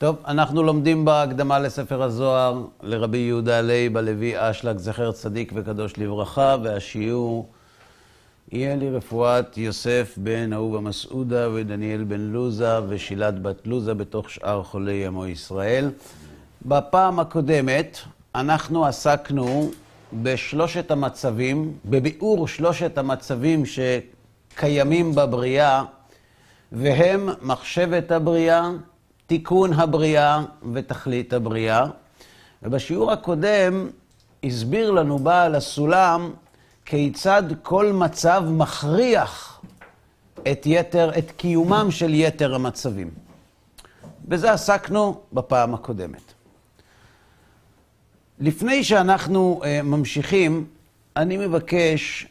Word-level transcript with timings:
טוב, 0.00 0.16
אנחנו 0.26 0.62
לומדים 0.62 1.04
בהקדמה 1.04 1.58
לספר 1.58 2.02
הזוהר 2.02 2.64
לרבי 2.82 3.18
יהודה 3.18 3.60
לייב 3.60 3.96
הלוי 3.96 4.32
אשלג, 4.36 4.78
זכר 4.78 5.12
צדיק 5.12 5.52
וקדוש 5.54 5.92
לברכה, 5.98 6.56
והשיעור 6.62 7.48
יהיה 8.52 8.76
לרפואת 8.76 9.58
יוסף 9.58 10.14
בן 10.16 10.52
אהובה 10.52 10.80
מסעודה 10.80 11.50
ודניאל 11.50 12.04
בן 12.04 12.20
לוזה 12.20 12.78
ושילת 12.88 13.42
בת 13.42 13.66
לוזה 13.66 13.94
בתוך 13.94 14.30
שאר 14.30 14.62
חולי 14.62 15.06
עמו 15.06 15.26
ישראל. 15.26 15.90
בפעם 16.66 17.20
הקודמת 17.20 17.98
אנחנו 18.34 18.86
עסקנו 18.86 19.70
בשלושת 20.22 20.90
המצבים, 20.90 21.72
בביאור 21.84 22.48
שלושת 22.48 22.98
המצבים 22.98 23.62
שקיימים 23.66 25.14
בבריאה, 25.14 25.84
והם 26.72 27.28
מחשבת 27.42 28.10
הבריאה, 28.10 28.70
תיקון 29.30 29.72
הבריאה 29.72 30.42
ותכלית 30.72 31.32
הבריאה. 31.32 31.86
ובשיעור 32.62 33.12
הקודם 33.12 33.88
הסביר 34.44 34.90
לנו 34.90 35.18
בעל 35.18 35.54
הסולם 35.54 36.32
כיצד 36.84 37.42
כל 37.62 37.92
מצב 37.92 38.44
מכריח 38.48 39.60
את, 40.52 40.62
יתר, 40.66 41.10
את 41.18 41.30
קיומם 41.30 41.90
של 41.90 42.14
יתר 42.14 42.54
המצבים. 42.54 43.10
בזה 44.28 44.52
עסקנו 44.52 45.20
בפעם 45.32 45.74
הקודמת. 45.74 46.32
לפני 48.40 48.84
שאנחנו 48.84 49.60
uh, 49.62 49.82
ממשיכים, 49.82 50.66
אני 51.16 51.36
מבקש 51.36 52.26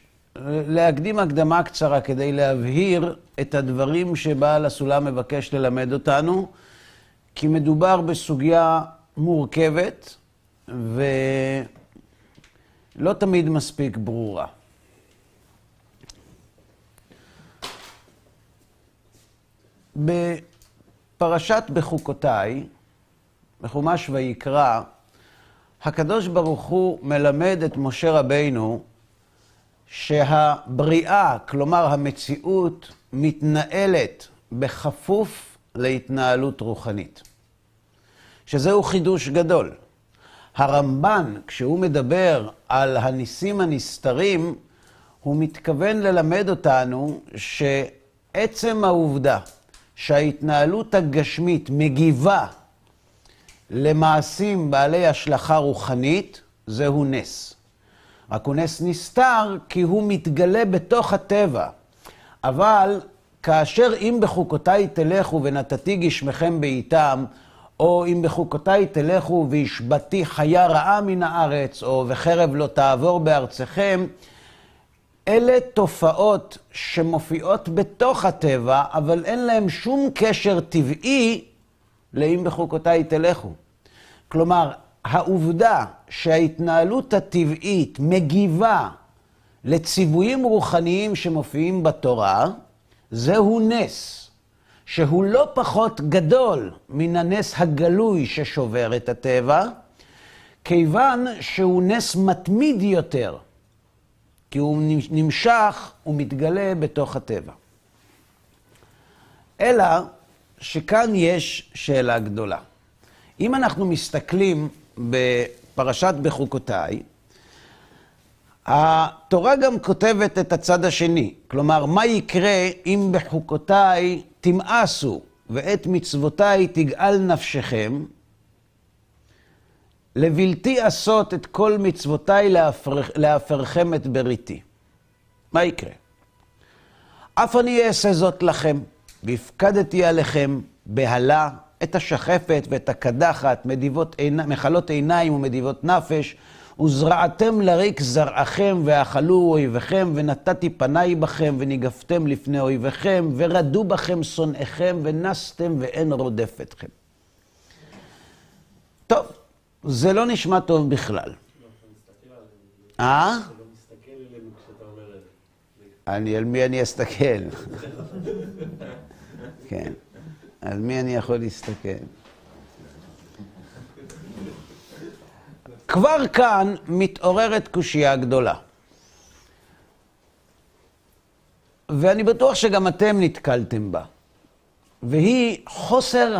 להקדים 0.68 1.18
הקדמה 1.18 1.62
קצרה 1.62 2.00
כדי 2.00 2.32
להבהיר 2.32 3.16
את 3.40 3.54
הדברים 3.54 4.16
שבעל 4.16 4.66
הסולם 4.66 5.04
מבקש 5.04 5.54
ללמד 5.54 5.92
אותנו, 5.92 6.48
כי 7.34 7.48
מדובר 7.48 8.00
בסוגיה 8.00 8.82
מורכבת 9.16 10.16
ולא 10.68 11.62
תמיד 13.18 13.48
מספיק 13.48 13.96
ברורה. 13.96 14.46
בפרשת 19.96 21.64
בחוקותיי, 21.72 22.66
בחומש 23.60 24.10
ויקרא, 24.10 24.80
הקדוש 25.82 26.26
ברוך 26.26 26.62
הוא 26.62 26.98
מלמד 27.02 27.62
את 27.66 27.76
משה 27.76 28.10
רבינו 28.10 28.82
שהבריאה, 29.86 31.38
כלומר 31.48 31.86
המציאות, 31.86 32.92
מתנהלת 33.12 34.28
בכפוף 34.52 35.49
להתנהלות 35.74 36.60
רוחנית. 36.60 37.22
שזהו 38.46 38.82
חידוש 38.82 39.28
גדול. 39.28 39.74
הרמב"ן, 40.56 41.34
כשהוא 41.46 41.78
מדבר 41.78 42.48
על 42.68 42.96
הניסים 42.96 43.60
הנסתרים, 43.60 44.54
הוא 45.20 45.36
מתכוון 45.36 45.96
ללמד 45.96 46.48
אותנו 46.48 47.20
שעצם 47.36 48.84
העובדה 48.84 49.38
שההתנהלות 49.94 50.94
הגשמית 50.94 51.70
מגיבה 51.70 52.46
למעשים 53.70 54.70
בעלי 54.70 55.06
השלכה 55.06 55.56
רוחנית, 55.56 56.40
זהו 56.66 57.04
נס. 57.04 57.54
רק 58.30 58.46
הוא 58.46 58.54
נס 58.54 58.80
נסתר 58.80 59.56
כי 59.68 59.82
הוא 59.82 60.08
מתגלה 60.08 60.64
בתוך 60.64 61.12
הטבע. 61.12 61.68
אבל 62.44 63.00
כאשר 63.42 63.92
אם 64.00 64.18
בחוקותיי 64.20 64.88
תלכו 64.88 65.40
ונתתי 65.42 65.96
גשמכם 65.96 66.60
בעיתם, 66.60 67.24
או 67.80 68.06
אם 68.06 68.22
בחוקותיי 68.22 68.86
תלכו 68.86 69.46
והשבתי 69.50 70.24
חיה 70.24 70.66
רעה 70.66 71.00
מן 71.00 71.22
הארץ, 71.22 71.82
או 71.82 72.04
וחרב 72.08 72.54
לא 72.54 72.66
תעבור 72.66 73.20
בארצכם, 73.20 74.06
אלה 75.28 75.58
תופעות 75.74 76.58
שמופיעות 76.72 77.68
בתוך 77.68 78.24
הטבע, 78.24 78.82
אבל 78.92 79.24
אין 79.24 79.46
להן 79.46 79.68
שום 79.68 80.08
קשר 80.14 80.60
טבעי 80.60 81.44
לאם 82.14 82.44
בחוקותיי 82.44 83.04
תלכו. 83.04 83.52
כלומר, 84.28 84.70
העובדה 85.04 85.84
שההתנהלות 86.08 87.14
הטבעית 87.14 87.98
מגיבה 88.00 88.88
לציוויים 89.64 90.44
רוחניים 90.44 91.16
שמופיעים 91.16 91.82
בתורה, 91.82 92.46
זהו 93.10 93.60
נס, 93.60 94.30
שהוא 94.86 95.24
לא 95.24 95.48
פחות 95.54 96.00
גדול 96.00 96.72
מן 96.88 97.16
הנס 97.16 97.54
הגלוי 97.56 98.26
ששובר 98.26 98.96
את 98.96 99.08
הטבע, 99.08 99.66
כיוון 100.64 101.26
שהוא 101.40 101.82
נס 101.82 102.16
מתמיד 102.16 102.82
יותר, 102.82 103.36
כי 104.50 104.58
הוא 104.58 104.82
נמשך 105.10 105.92
ומתגלה 106.06 106.74
בתוך 106.74 107.16
הטבע. 107.16 107.52
אלא 109.60 109.84
שכאן 110.60 111.14
יש 111.14 111.70
שאלה 111.74 112.18
גדולה. 112.18 112.58
אם 113.40 113.54
אנחנו 113.54 113.86
מסתכלים 113.86 114.68
בפרשת 114.98 116.14
בחוקותיי, 116.22 117.02
התורה 118.72 119.56
גם 119.56 119.78
כותבת 119.78 120.38
את 120.38 120.52
הצד 120.52 120.84
השני. 120.84 121.34
כלומר, 121.48 121.86
מה 121.86 122.06
יקרה 122.06 122.68
אם 122.86 123.08
בחוקותיי 123.12 124.22
תמאסו 124.40 125.20
ואת 125.50 125.86
מצוותיי 125.86 126.68
תגאל 126.68 127.18
נפשכם, 127.18 128.04
לבלתי 130.16 130.80
עשות 130.80 131.34
את 131.34 131.46
כל 131.46 131.78
מצוותיי 131.78 132.54
להפרכם 133.16 133.94
את 133.94 134.06
בריתי. 134.06 134.60
מה 135.52 135.64
יקרה? 135.64 135.92
אף 137.34 137.56
אני 137.56 137.86
אעשה 137.86 138.12
זאת 138.12 138.42
לכם, 138.42 138.78
והפקדתי 139.24 140.04
עליכם 140.04 140.60
בהלה 140.86 141.50
את 141.82 141.94
השחפת 141.94 142.66
ואת 142.70 142.88
הקדחת, 142.88 143.66
מדיבות 143.66 144.14
עיני, 144.18 144.42
מחלות 144.46 144.90
עיניים 144.90 145.32
ומדיבות 145.32 145.84
נפש, 145.84 146.36
וזרעתם 146.80 147.60
לריק 147.60 148.00
זרעכם, 148.00 148.82
ואכלו 148.84 149.34
אויביכם, 149.34 150.12
ונתתי 150.14 150.70
פניי 150.70 151.14
בכם, 151.14 151.56
וניגפתם 151.58 152.26
לפני 152.26 152.60
אויביכם, 152.60 153.28
ורדו 153.36 153.84
בכם 153.84 154.22
שונאיכם, 154.22 154.96
ונסתם 155.02 155.74
ואין 155.78 156.12
רודף 156.12 156.58
אתכם. 156.62 156.86
טוב, 159.06 159.26
זה 159.84 160.12
לא 160.12 160.26
נשמע 160.26 160.60
טוב 160.60 160.90
בכלל. 160.90 161.32
אה? 163.00 163.38
אני, 166.06 166.36
על 166.36 166.44
מי 166.44 166.64
אני 166.64 166.82
אסתכל? 166.82 167.24
כן. 169.68 169.92
על 170.60 170.78
מי 170.78 171.00
אני 171.00 171.16
יכול 171.16 171.36
להסתכל? 171.36 171.88
כבר 175.90 176.26
כאן 176.32 176.74
מתעוררת 176.88 177.68
קושייה 177.68 178.16
גדולה. 178.16 178.54
ואני 181.88 182.22
בטוח 182.22 182.54
שגם 182.54 182.88
אתם 182.88 183.16
נתקלתם 183.20 183.92
בה. 183.92 184.02
והיא 185.02 185.58
חוסר 185.68 186.38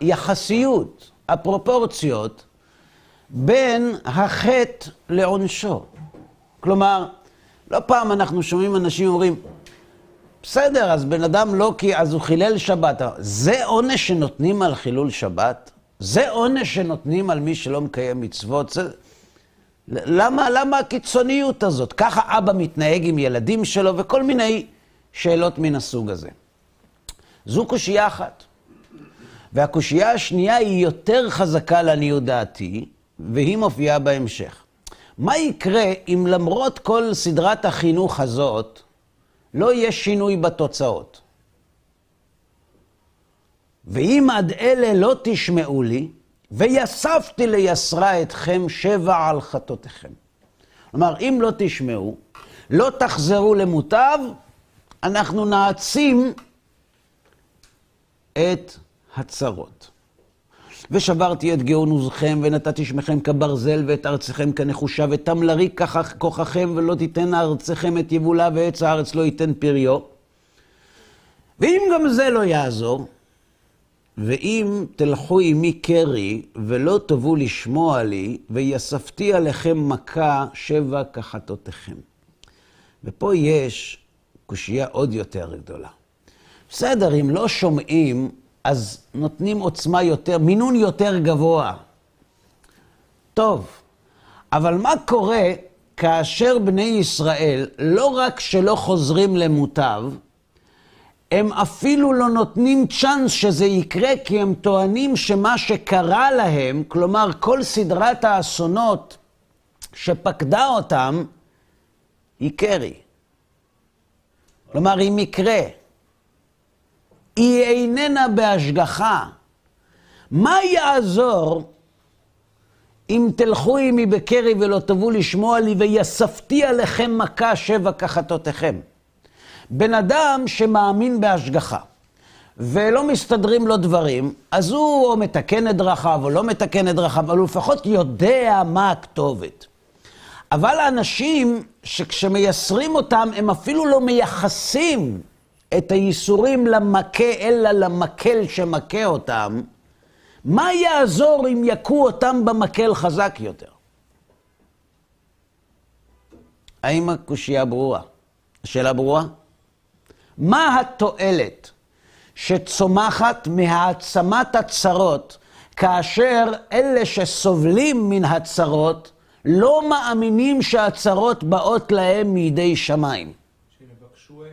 היחסיות, 0.00 1.10
הפרופורציות, 1.28 2.44
בין 3.30 3.94
החטא 4.04 4.90
לעונשו. 5.08 5.84
כלומר, 6.60 7.08
לא 7.70 7.78
פעם 7.86 8.12
אנחנו 8.12 8.42
שומעים 8.42 8.76
אנשים 8.76 9.08
אומרים, 9.08 9.36
בסדר, 10.42 10.92
אז 10.92 11.04
בן 11.04 11.24
אדם 11.24 11.54
לא 11.54 11.74
כי, 11.78 11.96
אז 11.96 12.12
הוא 12.12 12.20
חילל 12.20 12.58
שבת. 12.58 13.02
זה 13.18 13.64
עונש 13.64 14.06
שנותנים 14.08 14.62
על 14.62 14.74
חילול 14.74 15.10
שבת? 15.10 15.70
זה 16.00 16.30
עונש 16.30 16.74
שנותנים 16.74 17.30
על 17.30 17.40
מי 17.40 17.54
שלא 17.54 17.80
מקיים 17.80 18.20
מצוות? 18.20 18.70
זה... 18.70 18.90
למה, 19.88 20.50
למה 20.50 20.78
הקיצוניות 20.78 21.62
הזאת? 21.62 21.92
ככה 21.92 22.38
אבא 22.38 22.52
מתנהג 22.56 23.06
עם 23.06 23.18
ילדים 23.18 23.64
שלו 23.64 23.96
וכל 23.96 24.22
מיני 24.22 24.66
שאלות 25.12 25.58
מן 25.58 25.74
הסוג 25.74 26.10
הזה. 26.10 26.28
זו 27.46 27.66
קושייה 27.66 28.06
אחת. 28.06 28.44
והקושייה 29.52 30.12
השנייה 30.12 30.56
היא 30.56 30.82
יותר 30.84 31.30
חזקה 31.30 31.82
לעניות 31.82 32.24
דעתי, 32.24 32.88
והיא 33.18 33.56
מופיעה 33.56 33.98
בהמשך. 33.98 34.64
מה 35.18 35.36
יקרה 35.36 35.92
אם 36.08 36.26
למרות 36.28 36.78
כל 36.78 37.14
סדרת 37.14 37.64
החינוך 37.64 38.20
הזאת, 38.20 38.80
לא 39.54 39.72
יהיה 39.72 39.92
שינוי 39.92 40.36
בתוצאות. 40.36 41.20
ואם 43.90 44.28
עד 44.32 44.52
אלה 44.52 44.94
לא 44.94 45.14
תשמעו 45.22 45.82
לי, 45.82 46.08
ויספתי 46.50 47.46
ליסרה 47.46 48.22
אתכם 48.22 48.68
שבע 48.68 49.28
על 49.28 49.40
חטאותיכם. 49.40 50.08
כלומר, 50.90 51.14
אם 51.20 51.38
לא 51.40 51.50
תשמעו, 51.58 52.16
לא 52.70 52.90
תחזרו 52.98 53.54
למוטב, 53.54 54.18
אנחנו 55.02 55.44
נעצים 55.44 56.32
את 58.32 58.72
הצרות. 59.16 59.90
ושברתי 60.90 61.54
את 61.54 61.62
גאון 61.62 61.90
עוזכם, 61.90 62.40
ונתתי 62.42 62.84
שמכם 62.84 63.20
כברזל, 63.20 63.84
ואת 63.86 64.06
ארצכם 64.06 64.52
כנחושה, 64.52 65.06
ותמלרי 65.10 65.68
כוחכם, 66.18 66.72
ולא 66.76 66.94
תיתן 66.94 67.34
ארצכם 67.34 67.98
את 67.98 68.12
יבולה, 68.12 68.48
ועץ 68.54 68.82
הארץ 68.82 69.14
לא 69.14 69.22
ייתן 69.22 69.54
פריו. 69.54 69.98
ואם 71.58 71.82
גם 71.94 72.08
זה 72.08 72.30
לא 72.30 72.44
יעזור, 72.44 73.06
ואם 74.24 74.84
תלכו 74.96 75.40
עמי 75.40 75.72
קרי, 75.72 76.42
ולא 76.56 77.00
תבואו 77.06 77.36
לשמוע 77.36 78.02
לי, 78.02 78.38
ויספתי 78.50 79.34
עליכם 79.34 79.88
מכה 79.88 80.46
שבע 80.54 81.04
כחטאותיכם. 81.04 81.96
ופה 83.04 83.36
יש 83.36 83.98
קושייה 84.46 84.86
עוד 84.86 85.14
יותר 85.14 85.56
גדולה. 85.56 85.88
בסדר, 86.70 87.20
אם 87.20 87.30
לא 87.30 87.48
שומעים, 87.48 88.30
אז 88.64 89.02
נותנים 89.14 89.60
עוצמה 89.60 90.02
יותר, 90.02 90.38
מינון 90.38 90.76
יותר 90.76 91.18
גבוה. 91.18 91.76
טוב, 93.34 93.66
אבל 94.52 94.74
מה 94.74 94.92
קורה 95.06 95.52
כאשר 95.96 96.58
בני 96.58 96.82
ישראל 96.82 97.68
לא 97.78 98.06
רק 98.06 98.40
שלא 98.40 98.74
חוזרים 98.74 99.36
למוטב, 99.36 100.02
הם 101.30 101.52
אפילו 101.52 102.12
לא 102.12 102.28
נותנים 102.28 102.86
צ'אנס 102.86 103.30
שזה 103.32 103.64
יקרה, 103.64 104.10
כי 104.24 104.40
הם 104.40 104.54
טוענים 104.54 105.16
שמה 105.16 105.58
שקרה 105.58 106.30
להם, 106.30 106.82
כלומר 106.88 107.30
כל 107.40 107.62
סדרת 107.62 108.24
האסונות 108.24 109.16
שפקדה 109.92 110.66
אותם, 110.66 111.24
היא 112.40 112.50
קרי. 112.56 112.94
כלומר, 114.72 114.98
היא 114.98 115.12
מקרה. 115.12 115.60
היא 117.36 117.62
איננה 117.62 118.28
בהשגחה. 118.28 119.26
מה 120.30 120.56
יעזור 120.64 121.72
אם 123.10 123.28
תלכו 123.36 123.78
עמי 123.78 124.06
בקרי 124.06 124.54
ולא 124.60 124.78
תבואו 124.78 125.10
לשמוע 125.10 125.60
לי, 125.60 125.74
ויספתי 125.78 126.64
עליכם 126.64 127.18
מכה 127.18 127.56
שבע 127.56 127.92
כחתותיכם? 127.92 128.80
בן 129.70 129.94
אדם 129.94 130.42
שמאמין 130.46 131.20
בהשגחה, 131.20 131.78
ולא 132.56 133.06
מסתדרים 133.06 133.66
לו 133.66 133.76
דברים, 133.76 134.34
אז 134.50 134.70
הוא 134.70 135.06
או 135.06 135.16
מתקן 135.16 135.68
את 135.68 135.76
דרכיו 135.76 136.20
או 136.22 136.30
לא 136.30 136.44
מתקן 136.44 136.88
את 136.88 136.94
דרכיו, 136.94 137.22
אבל 137.22 137.38
הוא 137.38 137.44
לפחות 137.44 137.86
יודע 137.86 138.62
מה 138.66 138.90
הכתובת. 138.90 139.66
אבל 140.52 140.78
האנשים 140.78 141.62
שכשמייסרים 141.82 142.94
אותם, 142.94 143.28
הם 143.36 143.50
אפילו 143.50 143.86
לא 143.86 144.00
מייחסים 144.00 145.20
את 145.78 145.92
הייסורים 145.92 146.66
למכה, 146.66 147.32
אלא 147.40 147.70
למקל 147.70 148.46
שמכה 148.48 149.04
אותם, 149.04 149.60
מה 150.44 150.74
יעזור 150.74 151.48
אם 151.48 151.62
יכו 151.64 152.02
אותם 152.06 152.44
במקל 152.44 152.94
חזק 152.94 153.36
יותר? 153.40 153.66
האם 156.82 157.08
הקושייה 157.08 157.64
ברורה? 157.64 158.00
השאלה 158.64 158.92
ברורה? 158.92 159.24
מה 160.40 160.80
התועלת 160.80 161.70
שצומחת 162.34 163.48
מהעצמת 163.50 164.56
הצרות, 164.56 165.38
כאשר 165.76 166.44
אלה 166.72 167.04
שסובלים 167.04 168.10
מן 168.10 168.24
הצרות 168.24 169.12
לא 169.44 169.88
מאמינים 169.90 170.62
שהצרות 170.62 171.44
באות 171.44 171.92
להם 171.92 172.34
מידי 172.34 172.76
שמיים? 172.76 173.32
אה, 174.30 174.46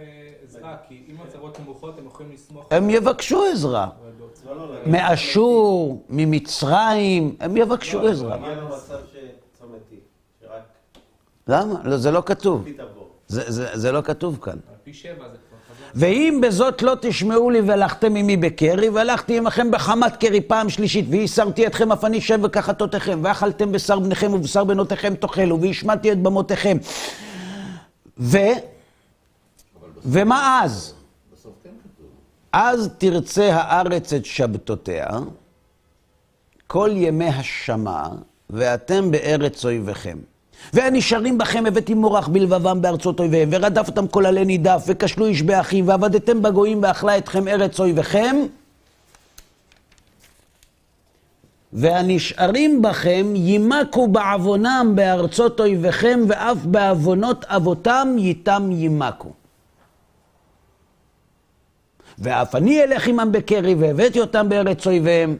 עזרה, 0.43 0.75
כי 0.87 1.03
אם 1.09 1.15
הצרות 1.27 1.59
נמוכות, 1.59 1.99
הם 1.99 2.05
יכולים 2.05 2.31
לסמוך... 2.31 2.67
הם 2.71 2.89
יבקשו 2.89 3.43
עזרה. 3.43 3.89
מאשור, 4.85 6.03
ממצרים, 6.09 7.35
הם 7.39 7.57
יבקשו 7.57 8.07
עזרה. 8.07 8.37
למה? 11.47 11.73
לא, 11.83 11.97
זה 11.97 12.11
לא 12.11 12.23
כתוב. 12.25 12.65
זה, 13.27 13.51
זה, 13.51 13.67
זה 13.73 13.91
לא 13.91 14.01
כתוב 14.01 14.39
כאן. 14.41 14.53
על 14.53 14.75
פי 14.83 14.93
שבע 14.93 15.29
זה. 15.29 15.46
ואם 15.95 16.39
בזאת 16.43 16.81
לא 16.81 16.93
תשמעו 17.01 17.49
לי 17.49 17.61
והלכתם 17.61 18.15
עמי 18.15 18.37
בקרי, 18.37 18.89
והלכתי 18.89 19.37
עמכם 19.37 19.71
בחמת 19.71 20.15
קרי 20.15 20.41
פעם 20.41 20.69
שלישית, 20.69 21.05
והסרתי 21.09 21.67
אתכם 21.67 21.91
אף 21.91 22.05
אני 22.05 22.21
שב 22.21 22.39
וכחתותיכם, 22.43 23.19
ואכלתם 23.23 23.71
בשר 23.71 23.99
בניכם 23.99 24.33
ובשר 24.33 24.63
בנותיכם 24.63 25.15
תאכלו, 25.15 25.61
והשמדתי 25.61 26.11
את 26.11 26.17
במותיכם. 26.17 26.77
ו... 28.19 28.37
ומה 30.05 30.61
אז? 30.63 30.93
אז 32.53 32.89
תרצה 32.97 33.55
הארץ 33.55 34.13
את 34.13 34.25
שבתותיה, 34.25 35.07
כל 36.67 36.89
ימי 36.93 37.29
השמה, 37.29 38.09
ואתם 38.49 39.11
בארץ 39.11 39.65
אויביכם. 39.65 40.17
והנשארים 40.73 41.37
בכם 41.37 41.65
הבאתי 41.65 41.93
מורח 41.93 42.27
בלבבם 42.27 42.81
בארצות 42.81 43.19
אויביהם, 43.19 43.49
ורדפתם 43.51 44.07
כל 44.07 44.25
עלי 44.25 44.45
נידף, 44.45 44.83
וכשלו 44.87 45.25
איש 45.25 45.41
באחיו, 45.41 45.85
ועבדתם 45.85 46.41
בגויים 46.41 46.83
ואכלה 46.83 47.17
אתכם 47.17 47.47
ארץ 47.47 47.79
אויביכם. 47.79 48.35
והנשארים 51.73 52.81
בכם 52.81 53.33
יימקו 53.35 54.07
בעוונם 54.07 54.91
בארצות 54.95 55.59
אויביכם, 55.59 56.19
ואף 56.27 56.57
בעוונות 56.65 57.45
אבותם 57.45 58.15
ייתם 58.17 58.69
יימקו. 58.71 59.31
ואף 62.19 62.55
אני 62.55 62.83
אלך 62.83 63.07
עמם 63.07 63.31
בקרי, 63.31 63.75
והבאתי 63.75 64.19
אותם 64.19 64.49
בארץ 64.49 64.87
אויביהם. 64.87 65.37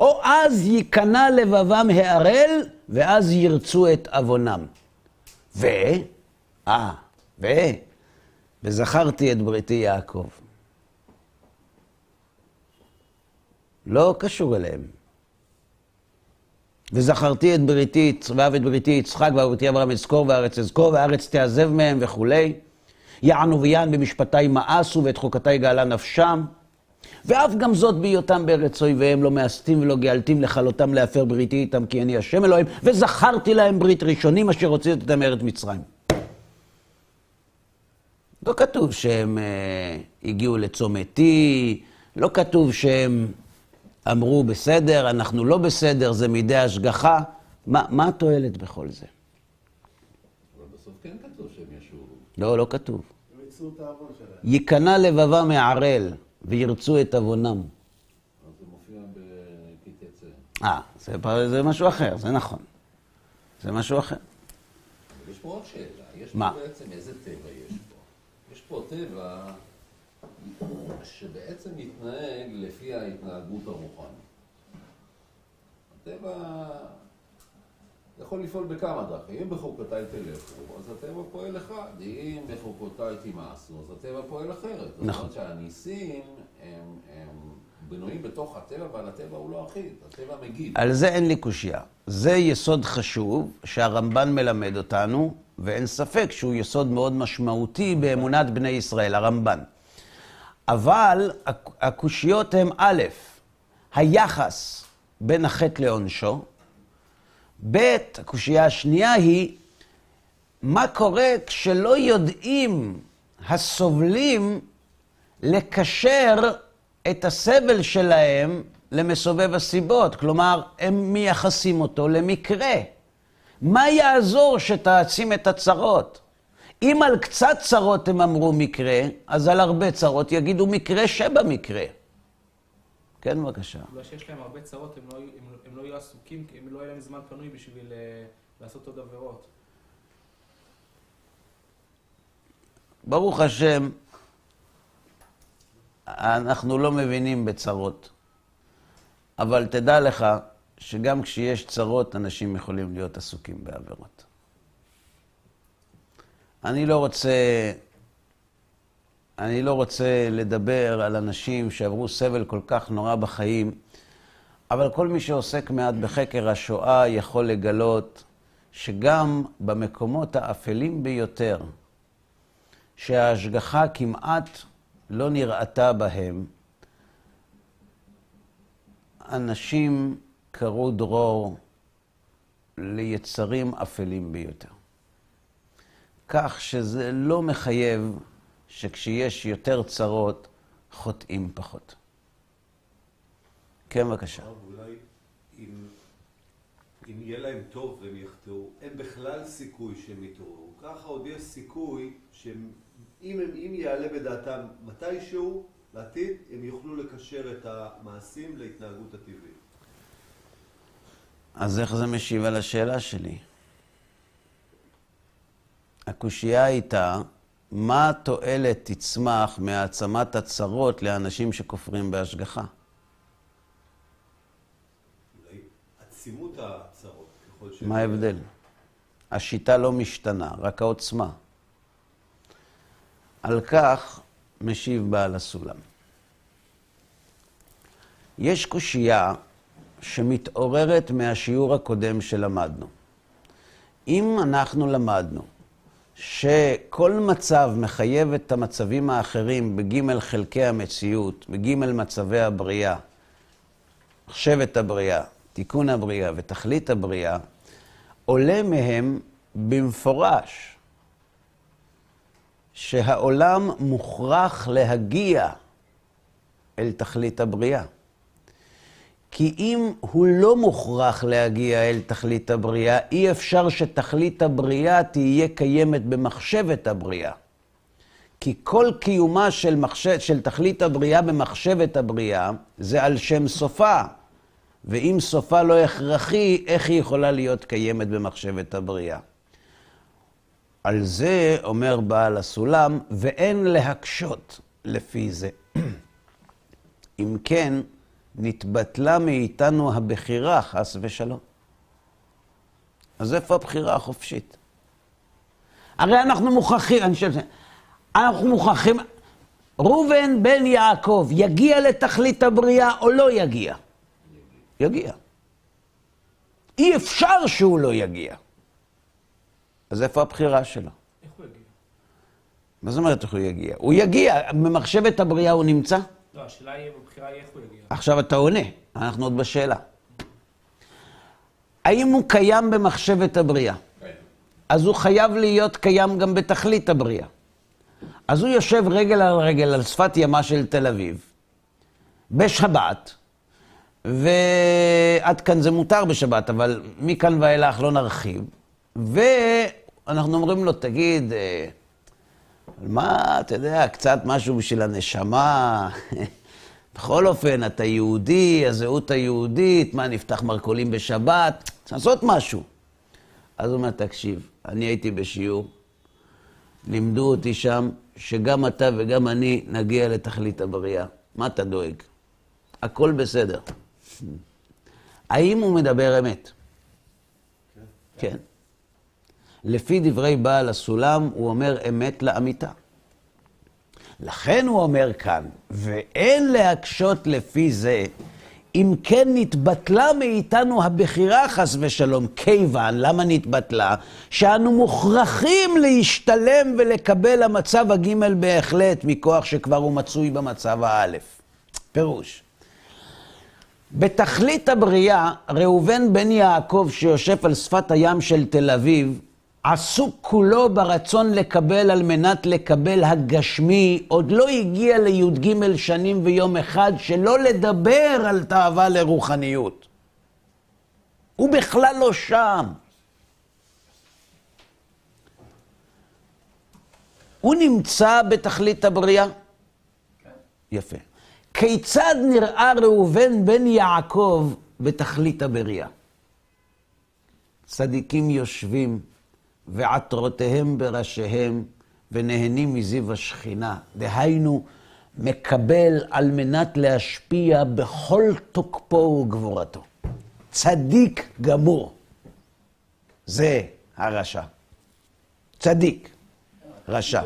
או 0.00 0.20
אז 0.24 0.66
ייכנע 0.66 1.30
לבבם 1.30 1.88
הערל, 1.94 2.60
ואז 2.88 3.30
ירצו 3.30 3.92
את 3.92 4.08
עוונם. 4.12 4.66
ו... 5.56 5.66
אה, 6.68 6.90
ו... 7.38 7.46
וזכרתי 8.64 9.32
את 9.32 9.42
בריתי 9.42 9.74
יעקב. 9.74 10.26
לא 13.86 14.14
קשור 14.18 14.56
אליהם. 14.56 14.80
וזכרתי 16.92 17.54
את 17.54 17.60
בריתי, 17.60 18.20
ואהב 18.36 18.54
את 18.54 18.62
בריתי 18.62 18.90
יצחק, 18.90 19.30
ואהב 19.34 19.64
אברהם 19.64 19.90
אזכור, 19.90 20.26
והארץ 20.28 20.58
אזכור, 20.58 20.92
והארץ 20.92 21.28
תעזב 21.28 21.70
מהם 21.70 21.98
וכולי. 22.00 22.52
יענו 23.22 23.60
ויען 23.60 23.90
במשפטי 23.90 24.48
מאסו, 24.48 25.04
ואת 25.04 25.16
חוקתי 25.16 25.58
גאלה 25.58 25.84
נפשם. 25.84 26.44
ואף 27.24 27.54
גם 27.58 27.74
זאת 27.74 27.94
בהיותם 27.94 28.46
בארץ 28.46 28.82
אויביהם, 28.82 29.22
לא 29.22 29.30
מאסתים 29.30 29.80
ולא 29.80 29.96
גאלתים 29.96 30.42
לכלותם 30.42 30.94
להפר 30.94 31.24
בריתי 31.24 31.56
איתם, 31.56 31.86
כי 31.86 32.02
אני 32.02 32.16
השם 32.16 32.44
אלוהים, 32.44 32.66
וזכרתי 32.82 33.54
להם 33.54 33.78
ברית 33.78 34.02
ראשונים 34.02 34.50
אשר 34.50 34.66
הוצאתי 34.66 35.00
אותם 35.02 35.18
מארץ 35.18 35.42
מצרים. 35.42 35.80
לא 38.46 38.52
כתוב 38.56 38.92
שהם 38.92 39.38
אה, 39.38 39.98
הגיעו 40.24 40.56
לצומת 40.56 41.18
T, 41.18 41.22
לא 42.16 42.30
כתוב 42.34 42.72
שהם 42.72 43.26
אמרו 44.10 44.44
בסדר, 44.44 45.10
אנחנו 45.10 45.44
לא 45.44 45.58
בסדר, 45.58 46.12
זה 46.12 46.28
מידי 46.28 46.56
השגחה. 46.56 47.20
מה, 47.66 47.84
מה 47.90 48.08
התועלת 48.08 48.56
בכל 48.56 48.88
זה? 48.88 49.06
אבל 50.56 50.66
בסוף 50.74 50.94
כן 51.02 51.16
כתוב 51.22 51.46
שהם 51.56 51.64
ישובו. 51.78 52.04
לא, 52.38 52.58
לא 52.58 52.66
כתוב. 52.70 53.02
הם 53.34 53.40
ייצרו 53.44 53.68
את 53.76 53.80
העוון 53.80 54.08
שלהם. 54.18 54.30
ייכנע 54.44 54.98
לבבם 54.98 55.48
מערל, 55.48 56.12
וירצו 56.42 57.00
את 57.00 57.14
עוונם. 57.14 57.60
אז 57.60 58.52
זה 58.60 58.66
מופיע 58.70 59.00
ב"כי 59.14 59.90
תצא". 59.90 60.26
אה, 60.64 60.80
זה, 60.98 61.48
זה 61.48 61.62
משהו 61.62 61.88
אחר, 61.88 62.16
זה 62.16 62.30
נכון. 62.30 62.58
זה 63.62 63.72
משהו 63.72 63.98
אחר. 63.98 64.16
יש 65.30 65.38
פה 65.38 65.48
עוד 65.48 65.62
שאלה. 65.64 66.04
יש 66.16 66.34
מה? 66.34 66.52
פה 66.52 66.58
בעצם 66.60 66.92
איזה 66.92 67.12
טבע 67.24 67.50
יש 67.50 67.72
פה? 67.72 67.94
יש 68.52 68.60
פה 68.60 68.84
טבע 68.88 69.52
שבעצם 71.04 71.70
מתנהג 71.76 72.50
לפי 72.52 72.94
ההתנהגות 72.94 73.62
הרוחנית. 73.66 74.20
הטבע 76.02 76.68
יכול 78.22 78.42
לפעול 78.42 78.64
בכמה 78.64 79.02
דרכים. 79.10 79.36
אם 79.42 79.50
בחוקותיי 79.50 80.04
תלכו, 80.10 80.62
אז 80.78 80.84
הטבע 80.90 81.22
פועל 81.32 81.56
אחד. 81.56 81.88
אם 82.00 82.42
בחוקותיי 82.54 83.16
תמאסו, 83.22 83.74
אז 83.84 83.96
הטבע 83.98 84.20
פועל 84.28 84.52
אחרת. 84.52 84.78
זאת 84.96 85.06
נכון. 85.06 85.20
אומרת 85.20 85.32
שהניסים 85.34 86.20
הם, 86.62 86.68
הם 87.16 87.28
בנויים 87.88 88.22
בתוך 88.22 88.56
הטבע, 88.56 88.84
אבל 88.92 89.08
הטבע 89.08 89.36
הוא 89.36 89.50
לא 89.50 89.66
אחיד. 89.70 89.92
הטבע 90.08 90.34
מגיב. 90.48 90.72
על 90.78 90.92
זה 90.92 91.08
אין 91.08 91.28
לי 91.28 91.36
קושייה. 91.36 91.80
זה 92.06 92.32
יסוד 92.32 92.84
חשוב 92.84 93.52
שהרמב"ן 93.64 94.32
מלמד 94.34 94.76
אותנו, 94.76 95.34
ואין 95.58 95.86
ספק 95.86 96.28
שהוא 96.32 96.54
יסוד 96.54 96.86
מאוד 96.86 97.12
משמעותי 97.12 97.94
באמונת 97.94 98.50
בני 98.50 98.68
ישראל, 98.68 99.14
הרמב"ן. 99.14 99.58
אבל 100.68 101.30
הק- 101.46 101.70
הקושיות 101.80 102.54
הן 102.54 102.68
א', 102.76 103.02
היחס 103.94 104.84
בין 105.20 105.44
החטא 105.44 105.82
לעונשו, 105.82 106.42
ב', 107.62 107.96
הקושייה 108.18 108.64
השנייה 108.64 109.12
היא, 109.12 109.56
מה 110.62 110.88
קורה 110.88 111.34
כשלא 111.46 111.98
יודעים 111.98 113.00
הסובלים 113.48 114.60
לקשר 115.42 116.36
את 117.10 117.24
הסבל 117.24 117.82
שלהם 117.82 118.62
למסובב 118.92 119.54
הסיבות, 119.54 120.16
כלומר, 120.16 120.62
הם 120.78 121.12
מייחסים 121.12 121.80
אותו 121.80 122.08
למקרה. 122.08 122.74
מה 123.62 123.90
יעזור 123.90 124.58
שתעצים 124.58 125.32
את 125.32 125.46
הצרות? 125.46 126.20
אם 126.82 127.00
על 127.02 127.18
קצת 127.18 127.58
צרות 127.60 128.08
הם 128.08 128.20
אמרו 128.20 128.52
מקרה, 128.52 129.00
אז 129.26 129.48
על 129.48 129.60
הרבה 129.60 129.90
צרות 129.92 130.32
יגידו 130.32 130.66
מקרה 130.66 131.08
שבמקרה. 131.08 131.84
כן, 133.20 133.44
בבקשה. 133.44 133.78
בגלל 133.90 134.04
שיש 134.04 134.28
להם 134.30 134.38
הרבה 134.38 134.62
צרות, 134.62 134.96
הם 134.96 135.02
לא, 135.12 135.16
הם, 135.18 135.56
הם 135.66 135.76
לא 135.76 135.82
יהיו 135.82 135.96
עסוקים, 135.96 136.46
הם 136.58 136.68
לא 136.68 136.78
יהיה 136.78 136.88
להם 136.88 137.00
זמן 137.00 137.20
פנוי 137.28 137.48
בשביל 137.48 137.92
אה, 137.92 138.24
לעשות 138.60 138.86
עוד 138.86 138.98
עבירות. 138.98 139.46
ברוך 143.04 143.40
השם, 143.40 143.90
אנחנו 146.08 146.78
לא 146.78 146.92
מבינים 146.92 147.44
בצרות. 147.44 148.10
אבל 149.38 149.66
תדע 149.66 150.00
לך 150.00 150.26
שגם 150.78 151.22
כשיש 151.22 151.66
צרות, 151.66 152.16
אנשים 152.16 152.56
יכולים 152.56 152.94
להיות 152.94 153.16
עסוקים 153.16 153.64
בעבירות. 153.64 154.24
אני 156.64 156.86
לא 156.86 156.98
רוצה, 156.98 157.32
אני 159.40 159.62
לא 159.62 159.72
רוצה 159.74 160.28
לדבר 160.30 161.00
על 161.00 161.16
אנשים 161.16 161.70
שעברו 161.70 162.08
סבל 162.08 162.44
כל 162.44 162.60
כך 162.66 162.90
נורא 162.90 163.14
בחיים, 163.14 163.72
אבל 164.70 164.90
כל 164.94 165.08
מי 165.08 165.20
שעוסק 165.20 165.70
מעט 165.70 165.94
בחקר 165.94 166.48
השואה 166.48 167.08
יכול 167.08 167.46
לגלות 167.46 168.24
שגם 168.72 169.44
במקומות 169.60 170.36
האפלים 170.36 171.02
ביותר, 171.02 171.58
שההשגחה 172.96 173.88
כמעט 173.88 174.48
לא 175.10 175.30
נראתה 175.30 175.92
בהם, 175.92 176.46
אנשים 179.28 180.16
קראו 180.50 180.90
דרור 180.90 181.56
ליצרים 182.78 183.74
אפלים 183.74 184.32
ביותר. 184.32 184.68
כך 186.28 186.60
שזה 186.60 187.12
לא 187.12 187.42
מחייב 187.42 188.18
שכשיש 188.70 189.46
יותר 189.46 189.82
צרות, 189.82 190.48
חוטאים 190.92 191.50
פחות. 191.54 191.94
כן, 193.90 194.08
בבקשה. 194.08 194.42
אולי 194.66 194.94
אם, 195.58 195.86
אם 197.08 197.22
יהיה 197.22 197.38
להם 197.38 197.62
טוב 197.70 197.98
והם 198.02 198.16
יחטאו, 198.16 198.68
אין 198.80 198.96
בכלל 198.96 199.44
סיכוי 199.44 199.94
שהם 200.06 200.24
יתעוררו. 200.24 200.68
ככה 200.82 201.06
עוד 201.08 201.26
יש 201.26 201.42
סיכוי 201.42 202.14
שאם 202.32 202.68
אם, 203.22 203.40
הם- 203.40 203.50
אם 203.56 203.70
יעלה 203.74 204.08
בדעתם 204.08 204.60
מתישהו, 204.86 205.66
לעתיד, 205.94 206.36
הם 206.52 206.64
יוכלו 206.64 206.96
לקשר 206.96 207.52
את 207.58 207.66
המעשים 207.66 208.58
להתנהגות 208.58 209.14
הטבעית. 209.14 209.60
אז 211.54 211.78
איך 211.80 211.94
זה 211.96 212.06
משיב 212.06 212.44
על 212.44 212.56
השאלה 212.56 213.00
שלי? 213.00 213.38
הקושייה 216.06 216.64
הייתה, 216.64 217.20
מה 217.72 218.08
התועלת 218.08 218.78
תצמח 218.84 219.58
מהעצמת 219.58 220.34
הצרות 220.36 221.02
לאנשים 221.02 221.52
שכופרים 221.52 222.10
בהשגחה? 222.10 222.64
עצימות 226.00 226.52
הצרות, 226.58 227.28
ככל 227.48 227.72
ש... 227.72 227.82
מה 227.82 227.98
ההבדל? 227.98 228.36
השיטה 229.30 229.76
לא 229.76 229.92
משתנה, 229.92 230.50
רק 230.58 230.82
העוצמה. 230.82 231.30
על 233.42 233.60
כך 233.60 234.20
משיב 234.60 235.10
בעל 235.10 235.34
הסולם. 235.34 235.76
יש 238.38 238.66
קושייה 238.66 239.34
שמתעוררת 240.00 241.10
מהשיעור 241.10 241.74
הקודם 241.74 242.20
שלמדנו. 242.20 242.86
אם 244.08 244.36
אנחנו 244.42 244.86
למדנו 244.86 245.42
שכל 246.20 247.12
מצב 247.12 247.70
מחייב 247.76 248.32
את 248.32 248.52
המצבים 248.52 249.10
האחרים 249.10 249.76
בג' 249.76 250.18
חלקי 250.18 250.64
המציאות, 250.64 251.46
בג' 251.48 251.74
מצבי 251.74 252.40
הבריאה, 252.40 252.96
מחשבת 254.28 254.76
הבריאה, 254.76 255.22
תיקון 255.52 255.88
הבריאה 255.88 256.30
ותכלית 256.36 256.90
הבריאה, 256.90 257.38
עולה 258.24 258.62
מהם 258.62 259.20
במפורש 259.54 260.76
שהעולם 262.72 263.70
מוכרח 263.78 264.68
להגיע 264.68 265.48
אל 266.78 266.92
תכלית 266.96 267.40
הבריאה. 267.40 267.84
כי 269.30 269.54
אם 269.58 269.92
הוא 270.00 270.26
לא 270.26 270.56
מוכרח 270.56 271.24
להגיע 271.24 271.90
אל 271.90 272.00
תכלית 272.06 272.50
הבריאה, 272.50 272.98
אי 273.12 273.30
אפשר 273.30 273.68
שתכלית 273.68 274.42
הבריאה 274.42 275.02
תהיה 275.02 275.48
קיימת 275.48 276.04
במחשבת 276.04 276.86
הבריאה. 276.86 277.32
כי 278.40 278.54
כל 278.62 278.90
קיומה 279.00 279.50
של, 279.50 279.76
מחשב, 279.76 280.18
של 280.18 280.40
תכלית 280.40 280.82
הבריאה 280.82 281.22
במחשבת 281.22 281.96
הבריאה 281.96 282.50
זה 282.78 283.02
על 283.02 283.16
שם 283.16 283.48
סופה. 283.48 284.02
ואם 284.84 285.16
סופה 285.20 285.62
לא 285.62 285.78
הכרחי, 285.78 286.64
איך 286.66 286.88
היא 286.88 287.00
יכולה 287.00 287.30
להיות 287.30 287.64
קיימת 287.64 288.08
במחשבת 288.08 288.74
הבריאה? 288.74 289.18
על 290.84 291.04
זה 291.04 291.56
אומר 291.64 292.00
בעל 292.00 292.36
הסולם, 292.36 292.98
ואין 293.10 293.64
להקשות 293.64 294.60
לפי 294.84 295.32
זה. 295.32 295.48
אם 297.20 297.36
כן, 297.44 297.74
נתבטלה 298.40 299.18
מאיתנו 299.18 299.94
הבחירה, 299.94 300.62
חס 300.62 300.96
ושלום. 301.00 301.38
אז 303.18 303.34
איפה 303.34 303.54
הבחירה 303.54 303.94
החופשית? 303.96 304.56
הרי 305.98 306.22
אנחנו 306.22 306.50
מוכרחים, 306.50 307.02
אני 307.02 307.14
חושב, 307.14 307.32
אנחנו 308.16 308.48
מוכרחים, 308.48 308.96
ראובן 309.78 310.42
בן 310.42 310.66
יעקב 310.66 311.28
יגיע 311.30 311.80
לתכלית 311.80 312.42
הבריאה 312.42 312.98
או 313.00 313.10
לא 313.10 313.32
יגיע? 313.32 313.74
יגיע. 314.80 315.12
אי 316.78 316.96
אפשר 316.96 317.46
שהוא 317.46 317.78
לא 317.78 317.94
יגיע. 317.94 318.36
אז 319.90 320.02
איפה 320.02 320.22
הבחירה 320.22 320.64
שלו? 320.64 320.90
איך 321.22 321.30
הוא 321.36 321.46
יגיע? 321.46 321.58
מה 322.82 322.90
זאת 322.90 322.98
אומרת 322.98 323.22
איך 323.22 323.32
הוא 323.32 323.40
יגיע? 323.40 323.74
הוא 323.78 323.92
יגיע, 323.92 324.52
במחשבת 324.52 325.20
הבריאה 325.20 325.52
הוא 325.52 325.64
נמצא? 325.64 325.98
לא, 326.34 326.42
השאלה 326.42 326.72
היא, 326.72 326.90
בבחירה 327.02 327.28
היא 327.28 327.36
איך 327.36 327.48
הוא 327.54 327.62
יגיע. 327.62 327.80
עכשיו 327.90 328.20
אתה 328.20 328.36
עונה, 328.36 328.60
אנחנו 328.96 329.24
עוד 329.24 329.36
בשאלה. 329.36 329.76
האם 331.84 332.08
הוא 332.08 332.22
קיים 332.28 332.70
במחשבת 332.70 333.36
הבריאה? 333.36 333.74
כן. 334.00 334.10
אז 334.68 334.84
הוא 334.84 334.94
חייב 334.94 335.32
להיות 335.32 335.76
קיים 335.76 336.18
גם 336.18 336.34
בתכלית 336.34 336.88
הבריאה. 336.88 337.26
אז 338.28 338.42
הוא 338.42 338.48
יושב 338.48 338.84
רגל 338.90 339.22
על 339.22 339.38
רגל 339.38 339.74
על 339.74 339.82
שפת 339.82 340.16
ימה 340.16 340.42
של 340.42 340.66
תל 340.66 340.86
אביב, 340.86 341.24
בשבת, 342.30 343.14
ועד 344.04 345.40
כאן 345.40 345.60
זה 345.60 345.70
מותר 345.70 346.04
בשבת, 346.04 346.50
אבל 346.50 346.82
מכאן 347.00 347.42
ואילך 347.42 347.80
לא 347.80 347.92
נרחיב, 347.92 348.44
ואנחנו 348.96 350.34
אומרים 350.34 350.64
לו, 350.64 350.72
תגיד, 350.72 351.32
אה, 351.32 351.68
מה, 352.78 353.40
אתה 353.40 353.54
יודע, 353.54 353.88
קצת 353.88 354.20
משהו 354.24 354.56
בשביל 354.56 354.82
הנשמה. 354.82 355.90
בכל 356.94 357.26
אופן, 357.26 357.64
אתה 357.66 357.84
יהודי, 357.84 358.66
הזהות 358.66 359.10
היהודית, 359.10 359.94
מה, 359.94 360.08
נפתח 360.08 360.42
מרכולים 360.42 360.90
בשבת? 360.90 361.70
צריך 361.84 361.92
לעשות 361.92 362.18
משהו. 362.22 362.62
אז 363.58 363.70
הוא 363.70 363.76
אומר, 363.76 363.90
תקשיב, 363.90 364.48
אני 364.68 364.84
הייתי 364.84 365.10
בשיעור, 365.10 365.68
לימדו 366.88 367.30
אותי 367.30 367.54
שם 367.54 367.90
שגם 368.16 368.66
אתה 368.66 368.90
וגם 368.98 369.28
אני 369.28 369.64
נגיע 369.68 370.08
לתכלית 370.08 370.60
הבריאה. 370.60 371.06
מה 371.34 371.46
אתה 371.46 371.64
דואג? 371.64 371.94
הכל 372.82 373.12
בסדר. 373.12 373.60
האם 375.30 375.58
הוא 375.58 375.74
מדבר 375.74 376.18
אמת? 376.18 376.50
כן. 378.18 378.36
לפי 379.64 380.00
דברי 380.00 380.36
בעל 380.36 380.68
הסולם, 380.68 381.30
הוא 381.34 381.48
אומר 381.48 381.76
אמת 381.88 382.22
לאמיתה. 382.22 382.68
לכן 384.20 384.66
הוא 384.66 384.80
אומר 384.80 385.12
כאן, 385.18 385.44
ואין 385.70 386.52
להקשות 386.52 387.26
לפי 387.26 387.72
זה, 387.72 388.04
אם 388.74 388.94
כן 389.02 389.28
נתבטלה 389.34 390.06
מאיתנו 390.18 390.82
הבחירה 390.82 391.48
חס 391.48 391.76
ושלום, 391.80 392.26
כיוון, 392.36 392.94
למה 392.98 393.24
נתבטלה? 393.24 393.94
שאנו 394.30 394.72
מוכרחים 394.72 395.76
להשתלם 395.76 396.74
ולקבל 396.78 397.42
המצב 397.42 397.92
הגימל 397.92 398.34
בהחלט, 398.34 399.04
מכוח 399.04 399.44
שכבר 399.44 399.76
הוא 399.76 399.92
מצוי 399.92 400.30
במצב 400.30 400.82
האלף. 400.82 401.22
פירוש. 401.92 402.42
בתכלית 403.92 404.68
הבריאה, 404.68 405.32
ראובן 405.50 406.12
בן 406.12 406.30
יעקב 406.30 406.88
שיושב 406.92 407.36
על 407.46 407.54
שפת 407.54 407.90
הים 407.90 408.20
של 408.20 408.46
תל 408.46 408.70
אביב, 408.70 409.20
עסוק 409.62 410.16
כולו 410.20 410.74
ברצון 410.74 411.32
לקבל 411.32 411.90
על 411.90 412.02
מנת 412.02 412.46
לקבל 412.46 413.04
הגשמי, 413.04 414.04
עוד 414.08 414.30
לא 414.32 414.48
הגיע 414.48 414.98
לי"ג 414.98 415.76
שנים 415.76 416.24
ויום 416.24 416.56
אחד, 416.56 416.92
שלא 416.98 417.38
לדבר 417.38 418.22
על 418.28 418.44
תאווה 418.44 418.88
לרוחניות. 418.88 419.86
הוא 421.36 421.52
בכלל 421.52 421.94
לא 422.00 422.12
שם. 422.12 422.66
הוא 427.40 427.54
נמצא 427.54 428.22
בתכלית 428.30 428.84
הבריאה? 428.84 429.26
יפה. 430.72 430.96
כיצד 431.54 432.14
נראה 432.32 432.72
ראובן 432.82 433.44
בן 433.44 433.66
יעקב 433.66 434.52
בתכלית 434.80 435.42
הבריאה? 435.42 435.88
צדיקים 437.66 438.30
יושבים 438.30 439.00
ועטרותיהם 439.72 440.78
בראשיהם 440.78 441.64
ונהנים 442.12 442.74
מזיו 442.74 443.12
השכינה. 443.12 443.78
דהיינו, 443.96 444.64
מקבל 445.18 446.04
על 446.10 446.30
מנת 446.30 446.76
להשפיע 446.76 447.64
בכל 447.64 448.24
תוקפו 448.52 449.24
וגבורתו. 449.26 449.82
צדיק 450.50 451.28
גמור. 451.40 451.94
זה 453.26 453.62
הרשע. 453.96 454.42
צדיק, 455.58 456.10
רשע. 456.88 457.22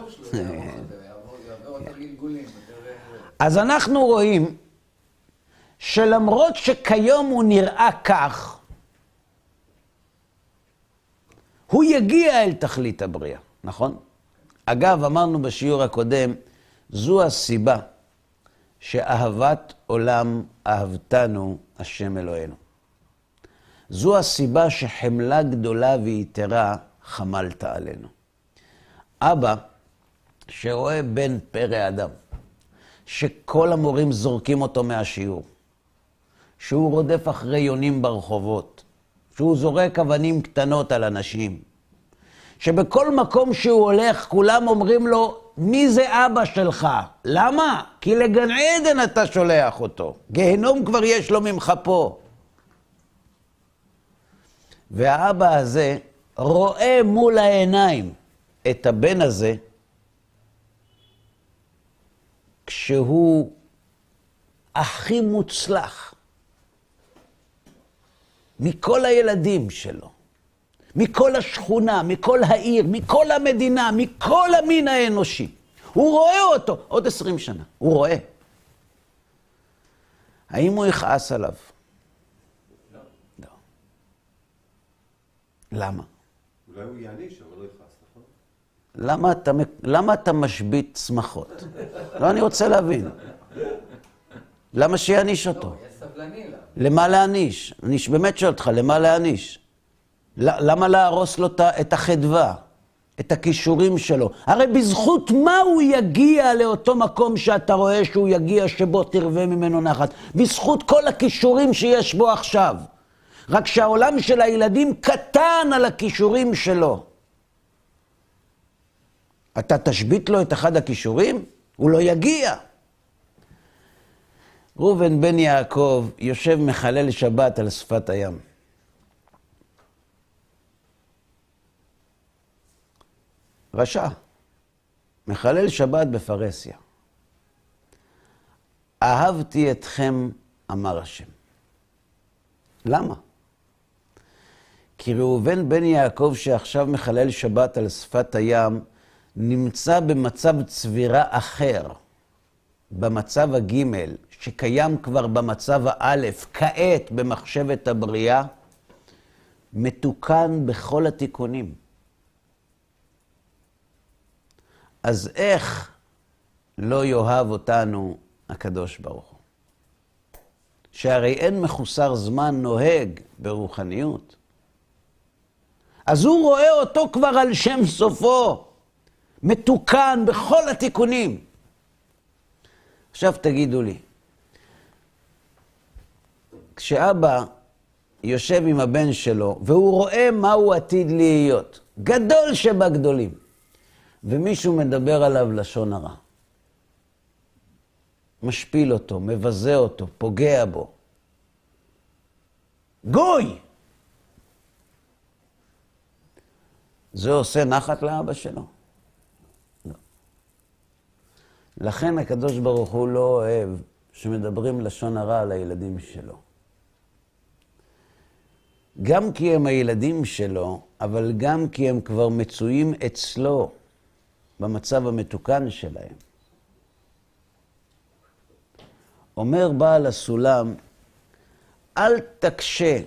אז 3.39 3.59
אנחנו 3.59 4.01
רואים 4.07 4.57
שלמרות 5.79 6.57
שכיום 6.57 7.27
הוא 7.27 7.45
נראה 7.45 7.91
כך, 8.05 8.54
הוא 11.67 11.85
יגיע 11.85 12.43
אל 12.43 12.53
תכלית 12.53 13.03
הבריאה, 13.03 13.39
נכון? 13.65 13.97
אגב, 14.67 15.05
אמרנו 15.05 15.43
בשיעור 15.43 15.83
הקודם, 15.83 16.35
זו 16.91 17.23
הסיבה 17.23 17.77
שאהבת 18.81 19.75
עולם 19.87 20.43
אהבתנו 20.67 21.59
השם 21.79 22.19
אלוהינו. 22.19 22.55
זו 23.89 24.19
הסיבה 24.19 24.71
שחמלה 24.71 25.43
גדולה 25.43 25.97
ויתרה 26.05 26.77
חמלת 27.03 27.65
עלינו. 27.65 28.09
אבא, 29.21 29.55
שרואה 30.49 31.03
בן 31.03 31.39
פרא 31.51 31.89
אדם, 31.89 32.11
שכל 33.07 33.73
המורים 33.73 34.13
זורקים 34.13 34.63
אותו 34.63 34.85
מהשיעור, 34.85 35.43
שהוא 36.59 36.91
רודף 36.91 37.29
אחרי 37.29 37.61
יונים 37.61 38.03
ברחובות, 38.03 38.74
שהוא 39.37 39.57
זורק 39.57 39.99
אבנים 39.99 40.43
קטנות 40.43 40.93
על 40.93 41.05
אנשים, 41.05 41.59
שבכל 42.59 43.15
מקום 43.15 43.55
שהוא 43.55 43.83
הולך 43.83 44.27
כולם 44.29 44.69
אומרים 44.69 45.07
לו, 45.07 45.41
מי 45.59 45.89
זה 45.89 46.27
אבא 46.27 46.45
שלך? 46.45 46.89
למה? 47.25 47.83
כי 48.01 48.15
לגן 48.15 48.49
עדן 48.51 49.05
אתה 49.05 49.27
שולח 49.27 49.81
אותו. 49.81 50.15
גיהנום 50.31 50.85
כבר 50.85 51.05
יש 51.05 51.31
לו 51.31 51.41
ממך 51.41 51.73
פה. 51.83 52.19
והאבא 54.91 55.55
הזה 55.57 55.99
רואה 56.37 57.01
מול 57.05 57.39
העיניים 57.39 58.13
את 58.71 58.87
הבן 58.87 59.23
הזה 59.23 59.55
כשהוא 62.67 63.53
הכי 64.75 65.21
מוצלח 65.21 66.14
מכל 68.61 69.05
הילדים 69.05 69.71
שלו, 69.71 70.11
מכל 70.97 71.37
השכונה, 71.37 72.03
מכל 72.03 72.43
העיר, 72.43 72.85
מכל 72.89 73.31
המדינה, 73.31 73.91
מכל 73.97 74.49
המין 74.59 74.89
האנושי. 74.89 75.55
הוא 75.93 76.11
רואה 76.11 76.43
אותו 76.43 76.85
עוד 76.89 77.07
עשרים 77.07 77.39
שנה, 77.39 77.63
הוא 77.79 77.93
רואה. 77.95 78.17
האם 80.51 80.73
הוא 80.73 80.87
יכעס 80.87 81.33
עליו? 81.33 81.53
לא. 82.93 83.01
לא. 83.39 83.47
למה? 85.73 86.03
אולי 86.75 86.87
הוא 86.87 86.99
יעניש, 86.99 87.43
אבל 87.43 87.59
לא 87.59 87.65
יכעס, 87.65 87.97
נכון? 88.11 88.23
למה 88.95 89.33
אתה, 89.33 89.51
למה 89.83 90.15
אתה 90.15 90.33
משבית 90.33 90.99
שמחות? 91.07 91.65
לא, 92.21 92.31
אני 92.31 92.41
רוצה 92.41 92.69
להבין. 92.69 93.11
למה 94.75 94.99
שיעניש 94.99 95.47
אותו? 95.47 95.77
למה 96.77 97.09
להעניש? 97.09 97.75
אני 97.83 97.97
באמת 98.11 98.39
שואל 98.39 98.51
אותך, 98.51 98.71
למה 98.75 98.99
להעניש? 98.99 99.59
למה 100.37 100.89
להרוס 100.89 101.39
לו 101.39 101.49
את 101.81 101.93
החדווה, 101.93 102.55
את 103.21 103.33
הכישורים 103.33 103.99
שלו? 103.99 104.31
הרי 104.47 104.67
בזכות 104.67 105.31
מה 105.31 105.59
הוא 105.59 105.83
יגיע 105.83 106.55
לאותו 106.55 106.95
מקום 106.95 107.37
שאתה 107.37 107.75
רואה 107.75 108.05
שהוא 108.05 108.29
יגיע, 108.29 108.69
שבו 108.69 109.05
תרווה 109.05 109.47
ממנו 109.47 109.81
נחת? 109.81 110.15
בזכות 110.35 110.83
כל 110.83 111.07
הכישורים 111.07 111.75
שיש 111.75 112.15
בו 112.15 112.31
עכשיו. 112.31 112.77
רק 113.51 113.67
שהעולם 113.67 114.21
של 114.21 114.41
הילדים 114.41 114.95
קטן 114.95 115.71
על 115.75 115.85
הכישורים 115.85 116.55
שלו. 116.55 117.03
אתה 119.59 119.79
תשבית 119.79 120.29
לו 120.29 120.43
את 120.43 120.53
אחד 120.53 120.77
הכישורים? 120.77 121.45
הוא 121.77 121.91
לא 121.91 122.01
יגיע. 122.01 122.55
ראובן 124.79 125.21
בן 125.21 125.39
יעקב 125.39 126.09
יושב 126.19 126.57
מחלל 126.61 127.11
שבת 127.11 127.59
על 127.59 127.71
שפת 127.71 128.11
הים. 128.11 128.39
רשע, 133.75 134.09
מחלל 135.27 135.69
שבת 135.69 136.07
בפרהסיה. 136.07 136.77
אהבתי 139.03 139.71
אתכם, 139.71 140.31
אמר 140.73 140.99
השם. 140.99 141.25
למה? 142.85 143.15
כי 144.99 145.15
ראובן 145.15 145.69
בן 145.69 145.85
יעקב 145.85 146.33
שעכשיו 146.37 146.87
מחלל 146.87 147.31
שבת 147.31 147.77
על 147.77 147.89
שפת 147.89 148.35
הים, 148.35 148.85
נמצא 149.37 150.01
במצב 150.01 150.63
צבירה 150.63 151.25
אחר. 151.29 152.04
במצב 152.99 153.55
הגימל, 153.55 154.11
שקיים 154.31 154.99
כבר 154.99 155.27
במצב 155.27 155.83
האלף, 155.87 156.47
כעת 156.55 157.11
במחשבת 157.11 157.89
הבריאה, 157.89 158.43
מתוקן 159.73 160.67
בכל 160.67 161.07
התיקונים. 161.07 161.75
אז 165.03 165.31
איך 165.35 165.91
לא 166.79 167.05
יאהב 167.05 167.51
אותנו 167.51 168.17
הקדוש 168.49 168.99
ברוך 168.99 169.29
הוא? 169.31 169.39
שהרי 170.93 171.33
אין 171.33 171.61
מחוסר 171.61 172.15
זמן 172.15 172.63
נוהג 172.63 173.21
ברוחניות. 173.39 174.37
אז 176.07 176.25
הוא 176.25 176.43
רואה 176.43 176.71
אותו 176.73 177.09
כבר 177.13 177.27
על 177.41 177.55
שם 177.55 177.81
סופו, 177.87 178.65
מתוקן 179.43 180.25
בכל 180.27 180.69
התיקונים. 180.69 181.45
עכשיו 183.15 183.35
תגידו 183.41 183.83
לי, 183.83 183.99
כשאבא 186.77 187.45
יושב 188.23 188.63
עם 188.67 188.81
הבן 188.81 189.13
שלו 189.13 189.59
והוא 189.63 189.91
רואה 189.91 190.31
מה 190.31 190.53
הוא 190.53 190.75
עתיד 190.75 191.11
להיות, 191.11 191.81
גדול 192.03 192.55
שבגדולים, 192.55 193.35
ומישהו 194.25 194.77
מדבר 194.77 195.25
עליו 195.25 195.53
לשון 195.53 195.93
הרע, 195.93 196.15
משפיל 198.43 198.93
אותו, 198.93 199.21
מבזה 199.21 199.77
אותו, 199.77 200.07
פוגע 200.19 200.65
בו, 200.65 200.91
גוי! 203.05 203.59
זה 207.13 207.31
עושה 207.33 207.65
נחת 207.65 208.03
לאבא 208.03 208.33
שלו? 208.33 208.74
לכן 211.85 212.19
הקדוש 212.19 212.59
ברוך 212.59 212.91
הוא 212.91 213.09
לא 213.09 213.21
אוהב 213.21 213.69
שמדברים 214.13 214.81
לשון 214.81 215.17
הרע 215.17 215.41
על 215.41 215.53
הילדים 215.53 215.99
שלו. 215.99 216.39
גם 219.03 219.33
כי 219.33 219.55
הם 219.55 219.67
הילדים 219.67 220.25
שלו, 220.25 220.81
אבל 221.01 221.33
גם 221.37 221.69
כי 221.69 221.91
הם 221.91 222.01
כבר 222.01 222.29
מצויים 222.29 222.95
אצלו 223.07 223.73
במצב 224.61 225.07
המתוקן 225.07 225.71
שלהם. 225.71 226.13
אומר 229.37 229.73
בעל 229.73 230.07
הסולם, 230.07 230.75
אל 231.97 232.21
תקשה 232.39 232.99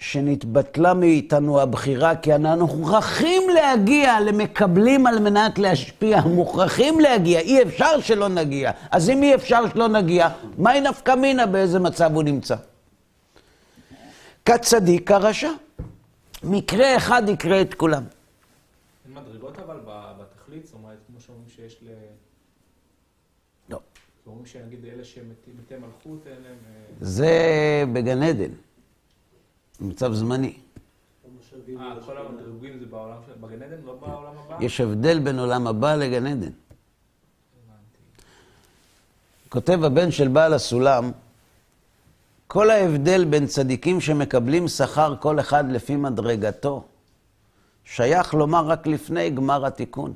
שנתבטלה 0.00 0.94
מאיתנו 0.94 1.60
הבחירה, 1.60 2.16
כי 2.16 2.34
אנחנו 2.34 2.66
מוכרחים 2.66 3.50
להגיע 3.50 4.20
למקבלים 4.20 5.06
על 5.06 5.18
מנת 5.18 5.58
להשפיע, 5.58 6.20
מוכרחים 6.20 7.00
להגיע, 7.00 7.40
אי 7.40 7.62
אפשר 7.62 8.00
שלא 8.00 8.28
נגיע. 8.28 8.70
אז 8.90 9.10
אם 9.10 9.22
אי 9.22 9.34
אפשר 9.34 9.68
שלא 9.68 9.88
נגיע, 9.88 10.28
מהי 10.58 10.80
נפקא 10.80 11.14
מינה 11.14 11.46
באיזה 11.46 11.78
מצב 11.78 12.10
הוא 12.14 12.22
נמצא? 12.22 12.56
כצדיק 14.44 15.08
כרשע. 15.08 15.50
מקרה 16.44 16.96
אחד 16.96 17.22
יקרה 17.28 17.60
את 17.60 17.74
כולם. 17.74 18.02
אבל 19.66 19.80
ב- 19.86 20.12
בתכלית? 20.20 20.66
זאת 20.66 20.74
אומרת, 20.74 20.98
כמו 21.06 21.20
שאומרים 21.20 21.48
שיש 21.56 21.76
ל... 21.82 21.88
לא. 23.68 23.80
אומרים 24.26 24.46
שנגיד 24.46 24.84
אלה 24.84 25.04
שמתי 25.04 25.50
מתי 25.58 25.74
מלכות, 25.74 26.26
אין 26.26 26.42
להם... 26.42 26.56
אה, 26.66 26.82
זה 27.00 27.32
בגן 27.92 28.22
עדן. 28.22 28.50
מצב 29.80 30.12
זמני. 30.12 30.54
אה, 31.80 31.94
כל 32.06 32.18
המדרגים 32.18 32.78
זה 32.78 32.86
בעולם 32.86 33.16
של... 33.26 33.32
בגן 33.40 33.62
עדן, 33.62 33.76
לא 33.84 33.94
בעולם 34.00 34.32
הבא? 34.46 34.64
יש 34.64 34.80
הבדל 34.80 35.18
בין 35.18 35.38
עולם 35.38 35.66
הבא 35.66 35.94
לגן 35.94 36.26
עדן. 36.26 36.50
כותב 39.48 39.84
הבן 39.84 40.10
של 40.10 40.28
בעל 40.28 40.54
הסולם, 40.54 41.10
כל 42.46 42.70
ההבדל 42.70 43.24
בין 43.24 43.46
צדיקים 43.46 44.00
שמקבלים 44.00 44.68
שכר 44.68 45.14
כל 45.20 45.40
אחד 45.40 45.70
לפי 45.70 45.96
מדרגתו, 45.96 46.84
שייך 47.84 48.34
לומר 48.34 48.66
רק 48.66 48.86
לפני 48.86 49.30
גמר 49.30 49.66
התיקון. 49.66 50.12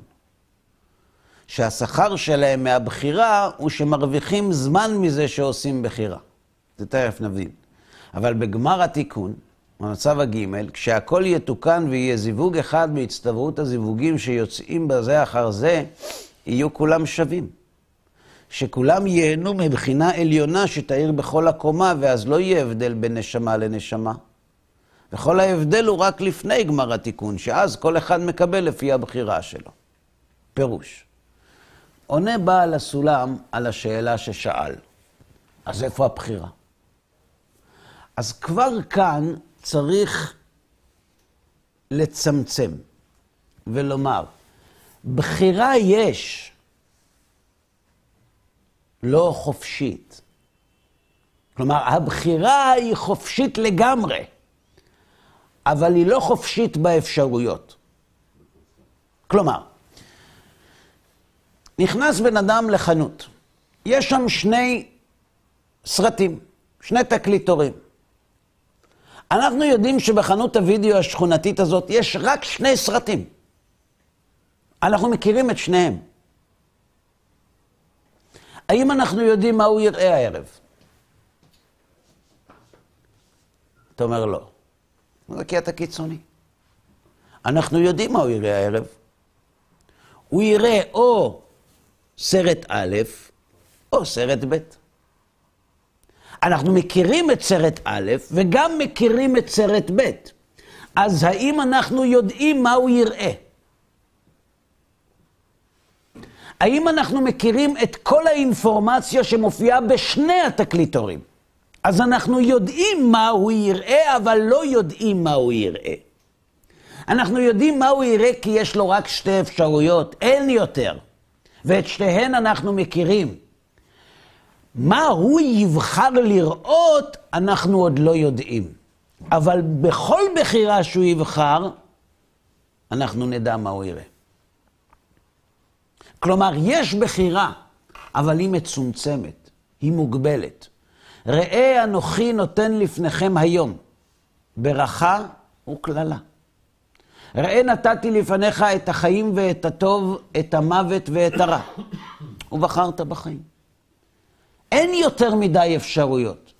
שהשכר 1.47 2.15
שלהם 2.15 2.63
מהבחירה 2.63 3.49
הוא 3.57 3.69
שמרוויחים 3.69 4.53
זמן 4.53 4.97
מזה 4.97 5.27
שעושים 5.27 5.83
בחירה. 5.83 6.17
זה 6.77 6.85
תכף 6.85 7.21
נבין. 7.21 7.49
אבל 8.13 8.33
בגמר 8.33 8.81
התיקון, 8.81 9.33
במצב 9.79 10.19
הג', 10.19 10.71
כשהכל 10.73 11.23
יתוקן 11.25 11.87
ויהיה 11.89 12.17
זיווג 12.17 12.57
אחד 12.57 12.89
בהצטברות 12.93 13.59
הזיווגים 13.59 14.17
שיוצאים 14.17 14.87
בזה 14.87 15.23
אחר 15.23 15.51
זה, 15.51 15.83
יהיו 16.45 16.73
כולם 16.73 17.05
שווים. 17.05 17.49
שכולם 18.49 19.07
ייהנו 19.07 19.53
מבחינה 19.53 20.15
עליונה 20.15 20.67
שתאיר 20.67 21.11
בכל 21.11 21.47
הקומה, 21.47 21.93
ואז 21.99 22.27
לא 22.27 22.39
יהיה 22.39 22.61
הבדל 22.61 22.93
בין 22.93 23.17
נשמה 23.17 23.57
לנשמה. 23.57 24.13
וכל 25.13 25.39
ההבדל 25.39 25.85
הוא 25.85 25.97
רק 25.97 26.21
לפני 26.21 26.63
גמר 26.63 26.93
התיקון, 26.93 27.37
שאז 27.37 27.75
כל 27.75 27.97
אחד 27.97 28.19
מקבל 28.19 28.59
לפי 28.59 28.91
הבחירה 28.91 29.41
שלו. 29.41 29.71
פירוש. 30.53 31.05
עונה 32.07 32.37
בעל 32.37 32.73
הסולם 32.73 33.37
על 33.51 33.67
השאלה 33.67 34.17
ששאל. 34.17 34.75
אז 35.65 35.83
איפה 35.83 36.05
הבחירה? 36.05 36.47
אז 38.17 38.31
כבר 38.31 38.81
כאן 38.89 39.33
צריך 39.65 40.33
לצמצם 41.91 42.71
ולומר, 43.67 44.23
בחירה 45.15 45.77
יש, 45.77 46.51
לא 49.03 49.31
חופשית. 49.35 50.21
כלומר, 51.57 51.75
הבחירה 51.75 52.71
היא 52.71 52.95
חופשית 52.95 53.57
לגמרי, 53.57 54.23
אבל 55.65 55.95
היא 55.95 56.07
לא 56.07 56.19
חופשית 56.19 56.77
באפשרויות. 56.77 57.75
כלומר, 59.27 59.63
נכנס 61.79 62.19
בן 62.19 62.37
אדם 62.37 62.69
לחנות, 62.69 63.27
יש 63.85 64.09
שם 64.09 64.29
שני 64.29 64.87
סרטים, 65.85 66.39
שני 66.81 67.03
תקליטורים. 67.03 67.84
אנחנו 69.31 69.63
יודעים 69.63 69.99
שבחנות 69.99 70.55
הוידאו 70.55 70.97
השכונתית 70.97 71.59
הזאת 71.59 71.85
יש 71.89 72.17
רק 72.21 72.43
שני 72.43 72.77
סרטים. 72.77 73.25
אנחנו 74.83 75.09
מכירים 75.09 75.51
את 75.51 75.57
שניהם. 75.57 75.99
האם 78.69 78.91
אנחנו 78.91 79.21
יודעים 79.21 79.57
מה 79.57 79.65
הוא 79.65 79.81
יראה 79.81 80.15
הערב? 80.15 80.45
אתה 83.95 84.03
אומר 84.03 84.25
לא. 84.25 84.47
זה 85.29 85.45
קטע 85.45 85.71
קיצוני. 85.71 86.17
אנחנו 87.45 87.79
יודעים 87.79 88.13
מה 88.13 88.19
הוא 88.19 88.29
יראה 88.29 88.57
הערב. 88.57 88.87
הוא 90.29 90.43
יראה 90.43 90.81
או 90.93 91.41
סרט 92.17 92.65
א' 92.67 92.95
או 93.93 94.05
סרט 94.05 94.39
ב'. 94.49 94.57
אנחנו 96.45 96.73
מכירים 96.73 97.31
את 97.31 97.41
סרט 97.41 97.79
א' 97.83 98.11
וגם 98.31 98.77
מכירים 98.77 99.37
את 99.37 99.49
סרט 99.49 99.91
ב'. 99.95 100.01
אז 100.95 101.23
האם 101.23 101.61
אנחנו 101.61 102.05
יודעים 102.05 102.63
מה 102.63 102.73
הוא 102.73 102.89
יראה? 102.89 103.31
האם 106.59 106.87
אנחנו 106.87 107.21
מכירים 107.21 107.75
את 107.83 107.95
כל 107.95 108.27
האינפורמציה 108.27 109.23
שמופיעה 109.23 109.81
בשני 109.81 110.41
התקליטורים? 110.41 111.19
אז 111.83 112.01
אנחנו 112.01 112.39
יודעים 112.39 113.11
מה 113.11 113.27
הוא 113.27 113.51
יראה, 113.51 114.17
אבל 114.17 114.39
לא 114.41 114.65
יודעים 114.65 115.23
מה 115.23 115.33
הוא 115.33 115.53
יראה. 115.53 115.93
אנחנו 117.07 117.39
יודעים 117.39 117.79
מה 117.79 117.87
הוא 117.87 118.03
יראה 118.03 118.31
כי 118.41 118.49
יש 118.49 118.75
לו 118.75 118.89
רק 118.89 119.07
שתי 119.07 119.39
אפשרויות, 119.39 120.15
אין 120.21 120.49
יותר. 120.49 120.97
ואת 121.65 121.87
שתיהן 121.87 122.35
אנחנו 122.35 122.73
מכירים. 122.73 123.44
מה 124.75 125.05
הוא 125.05 125.41
יבחר 125.41 126.09
לראות, 126.09 127.17
אנחנו 127.33 127.77
עוד 127.77 127.99
לא 127.99 128.15
יודעים. 128.15 128.73
אבל 129.31 129.61
בכל 129.81 130.21
בחירה 130.39 130.83
שהוא 130.83 131.03
יבחר, 131.03 131.69
אנחנו 132.91 133.25
נדע 133.25 133.57
מה 133.57 133.69
הוא 133.69 133.83
יראה. 133.83 134.03
כלומר, 136.19 136.51
יש 136.57 136.93
בחירה, 136.93 137.51
אבל 138.15 138.39
היא 138.39 138.49
מצומצמת, 138.49 139.49
היא 139.81 139.91
מוגבלת. 139.91 140.67
ראה 141.27 141.83
אנוכי 141.83 142.33
נותן 142.33 142.71
לפניכם 142.71 143.37
היום, 143.37 143.77
ברכה 144.57 145.25
וקללה. 145.69 146.17
ראה 147.35 147.63
נתתי 147.63 148.11
לפניך 148.11 148.61
את 148.75 148.89
החיים 148.89 149.31
ואת 149.35 149.65
הטוב, 149.65 150.21
את 150.39 150.53
המוות 150.53 151.09
ואת 151.13 151.39
הרע. 151.39 151.61
ובחרת 152.51 153.01
בחיים. 153.01 153.54
אין 154.71 154.93
יותר 154.93 155.35
מדי 155.35 155.73
אפשרויות. 155.75 156.53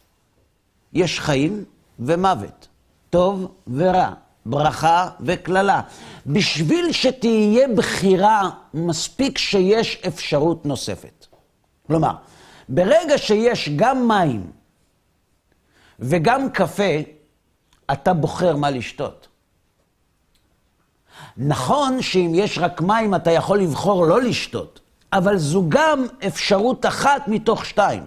יש 0.94 1.20
חיים 1.20 1.64
ומוות, 2.00 2.68
טוב 3.10 3.52
ורע, 3.74 4.14
ברכה 4.46 5.10
וקללה. 5.20 5.82
בשביל 6.26 6.92
שתהיה 6.92 7.68
בחירה, 7.76 8.50
מספיק 8.74 9.38
שיש 9.38 10.02
אפשרות 10.08 10.66
נוספת. 10.66 11.26
כלומר, 11.88 12.16
ברגע 12.70 13.18
שיש 13.18 13.70
גם 13.76 14.08
מים 14.08 14.52
וגם 16.00 16.50
קפה, 16.50 16.94
אתה 17.92 18.14
בוחר 18.14 18.56
מה 18.56 18.70
לשתות. 18.70 19.28
נכון 21.38 22.02
שאם 22.02 22.32
יש 22.36 22.58
רק 22.58 22.82
מים 22.82 23.16
אתה 23.16 23.32
יכול 23.32 23.60
לבחור 23.60 24.06
לא 24.06 24.22
לשתות, 24.22 24.80
אבל 25.14 25.38
זו 25.38 25.64
גם 25.70 26.06
אפשרות 26.28 26.86
אחת 26.86 27.28
מתוך 27.28 27.66
שתיים. 27.66 28.04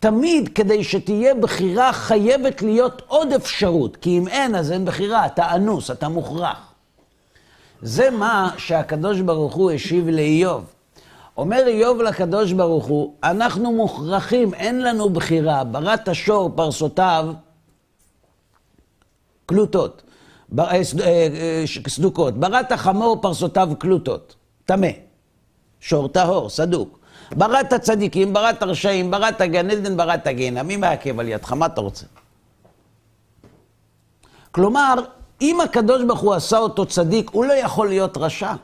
תמיד 0.00 0.48
כדי 0.54 0.84
שתהיה 0.84 1.34
בחירה 1.34 1.92
חייבת 1.92 2.62
להיות 2.62 3.02
עוד 3.06 3.32
אפשרות, 3.32 3.96
כי 3.96 4.18
אם 4.18 4.28
אין 4.28 4.54
אז 4.54 4.72
אין 4.72 4.84
בחירה, 4.84 5.26
אתה 5.26 5.54
אנוס, 5.54 5.90
אתה 5.90 6.08
מוכרח. 6.08 6.72
זה 7.82 8.10
מה 8.10 8.50
שהקדוש 8.58 9.20
ברוך 9.20 9.54
הוא 9.54 9.70
השיב 9.70 10.08
לאיוב. 10.08 10.64
אומר 11.36 11.66
איוב 11.66 12.02
לקדוש 12.02 12.52
ברוך 12.52 12.86
הוא, 12.86 13.14
אנחנו 13.24 13.72
מוכרחים, 13.72 14.54
אין 14.54 14.82
לנו 14.82 15.10
בחירה, 15.10 15.64
בראת 15.64 16.08
השור 16.08 16.50
פרסותיו 16.54 17.32
קלוטות, 19.46 20.02
אה, 20.58 20.64
אה, 20.64 20.80
אה, 21.00 21.64
סדוקות, 21.88 22.34
בראת 22.34 22.72
החמור 22.72 23.18
פרסותיו 23.22 23.68
קלוטות, 23.78 24.34
טמא, 24.64 24.88
שור 25.80 26.08
טהור, 26.08 26.48
סדוק. 26.50 26.98
בראת 27.32 27.74
צדיקים, 27.74 28.32
בראת 28.32 28.62
רשעים, 28.62 29.10
בראת 29.10 29.42
גן 29.42 29.70
עדן, 29.70 29.96
בראת 29.96 30.28
גיהנם. 30.28 30.66
מי 30.66 30.76
מעכב 30.76 31.20
על 31.20 31.28
ידך? 31.28 31.52
מה 31.52 31.66
אתה 31.66 31.80
רוצה? 31.80 32.06
כלומר, 34.52 34.94
אם 35.40 35.60
הקדוש 35.60 36.02
ברוך 36.04 36.20
הוא 36.20 36.34
עשה 36.34 36.58
אותו 36.58 36.86
צדיק, 36.86 37.30
הוא 37.30 37.44
לא 37.44 37.52
יכול 37.52 37.88
להיות 37.88 38.16
רשע. 38.16 38.54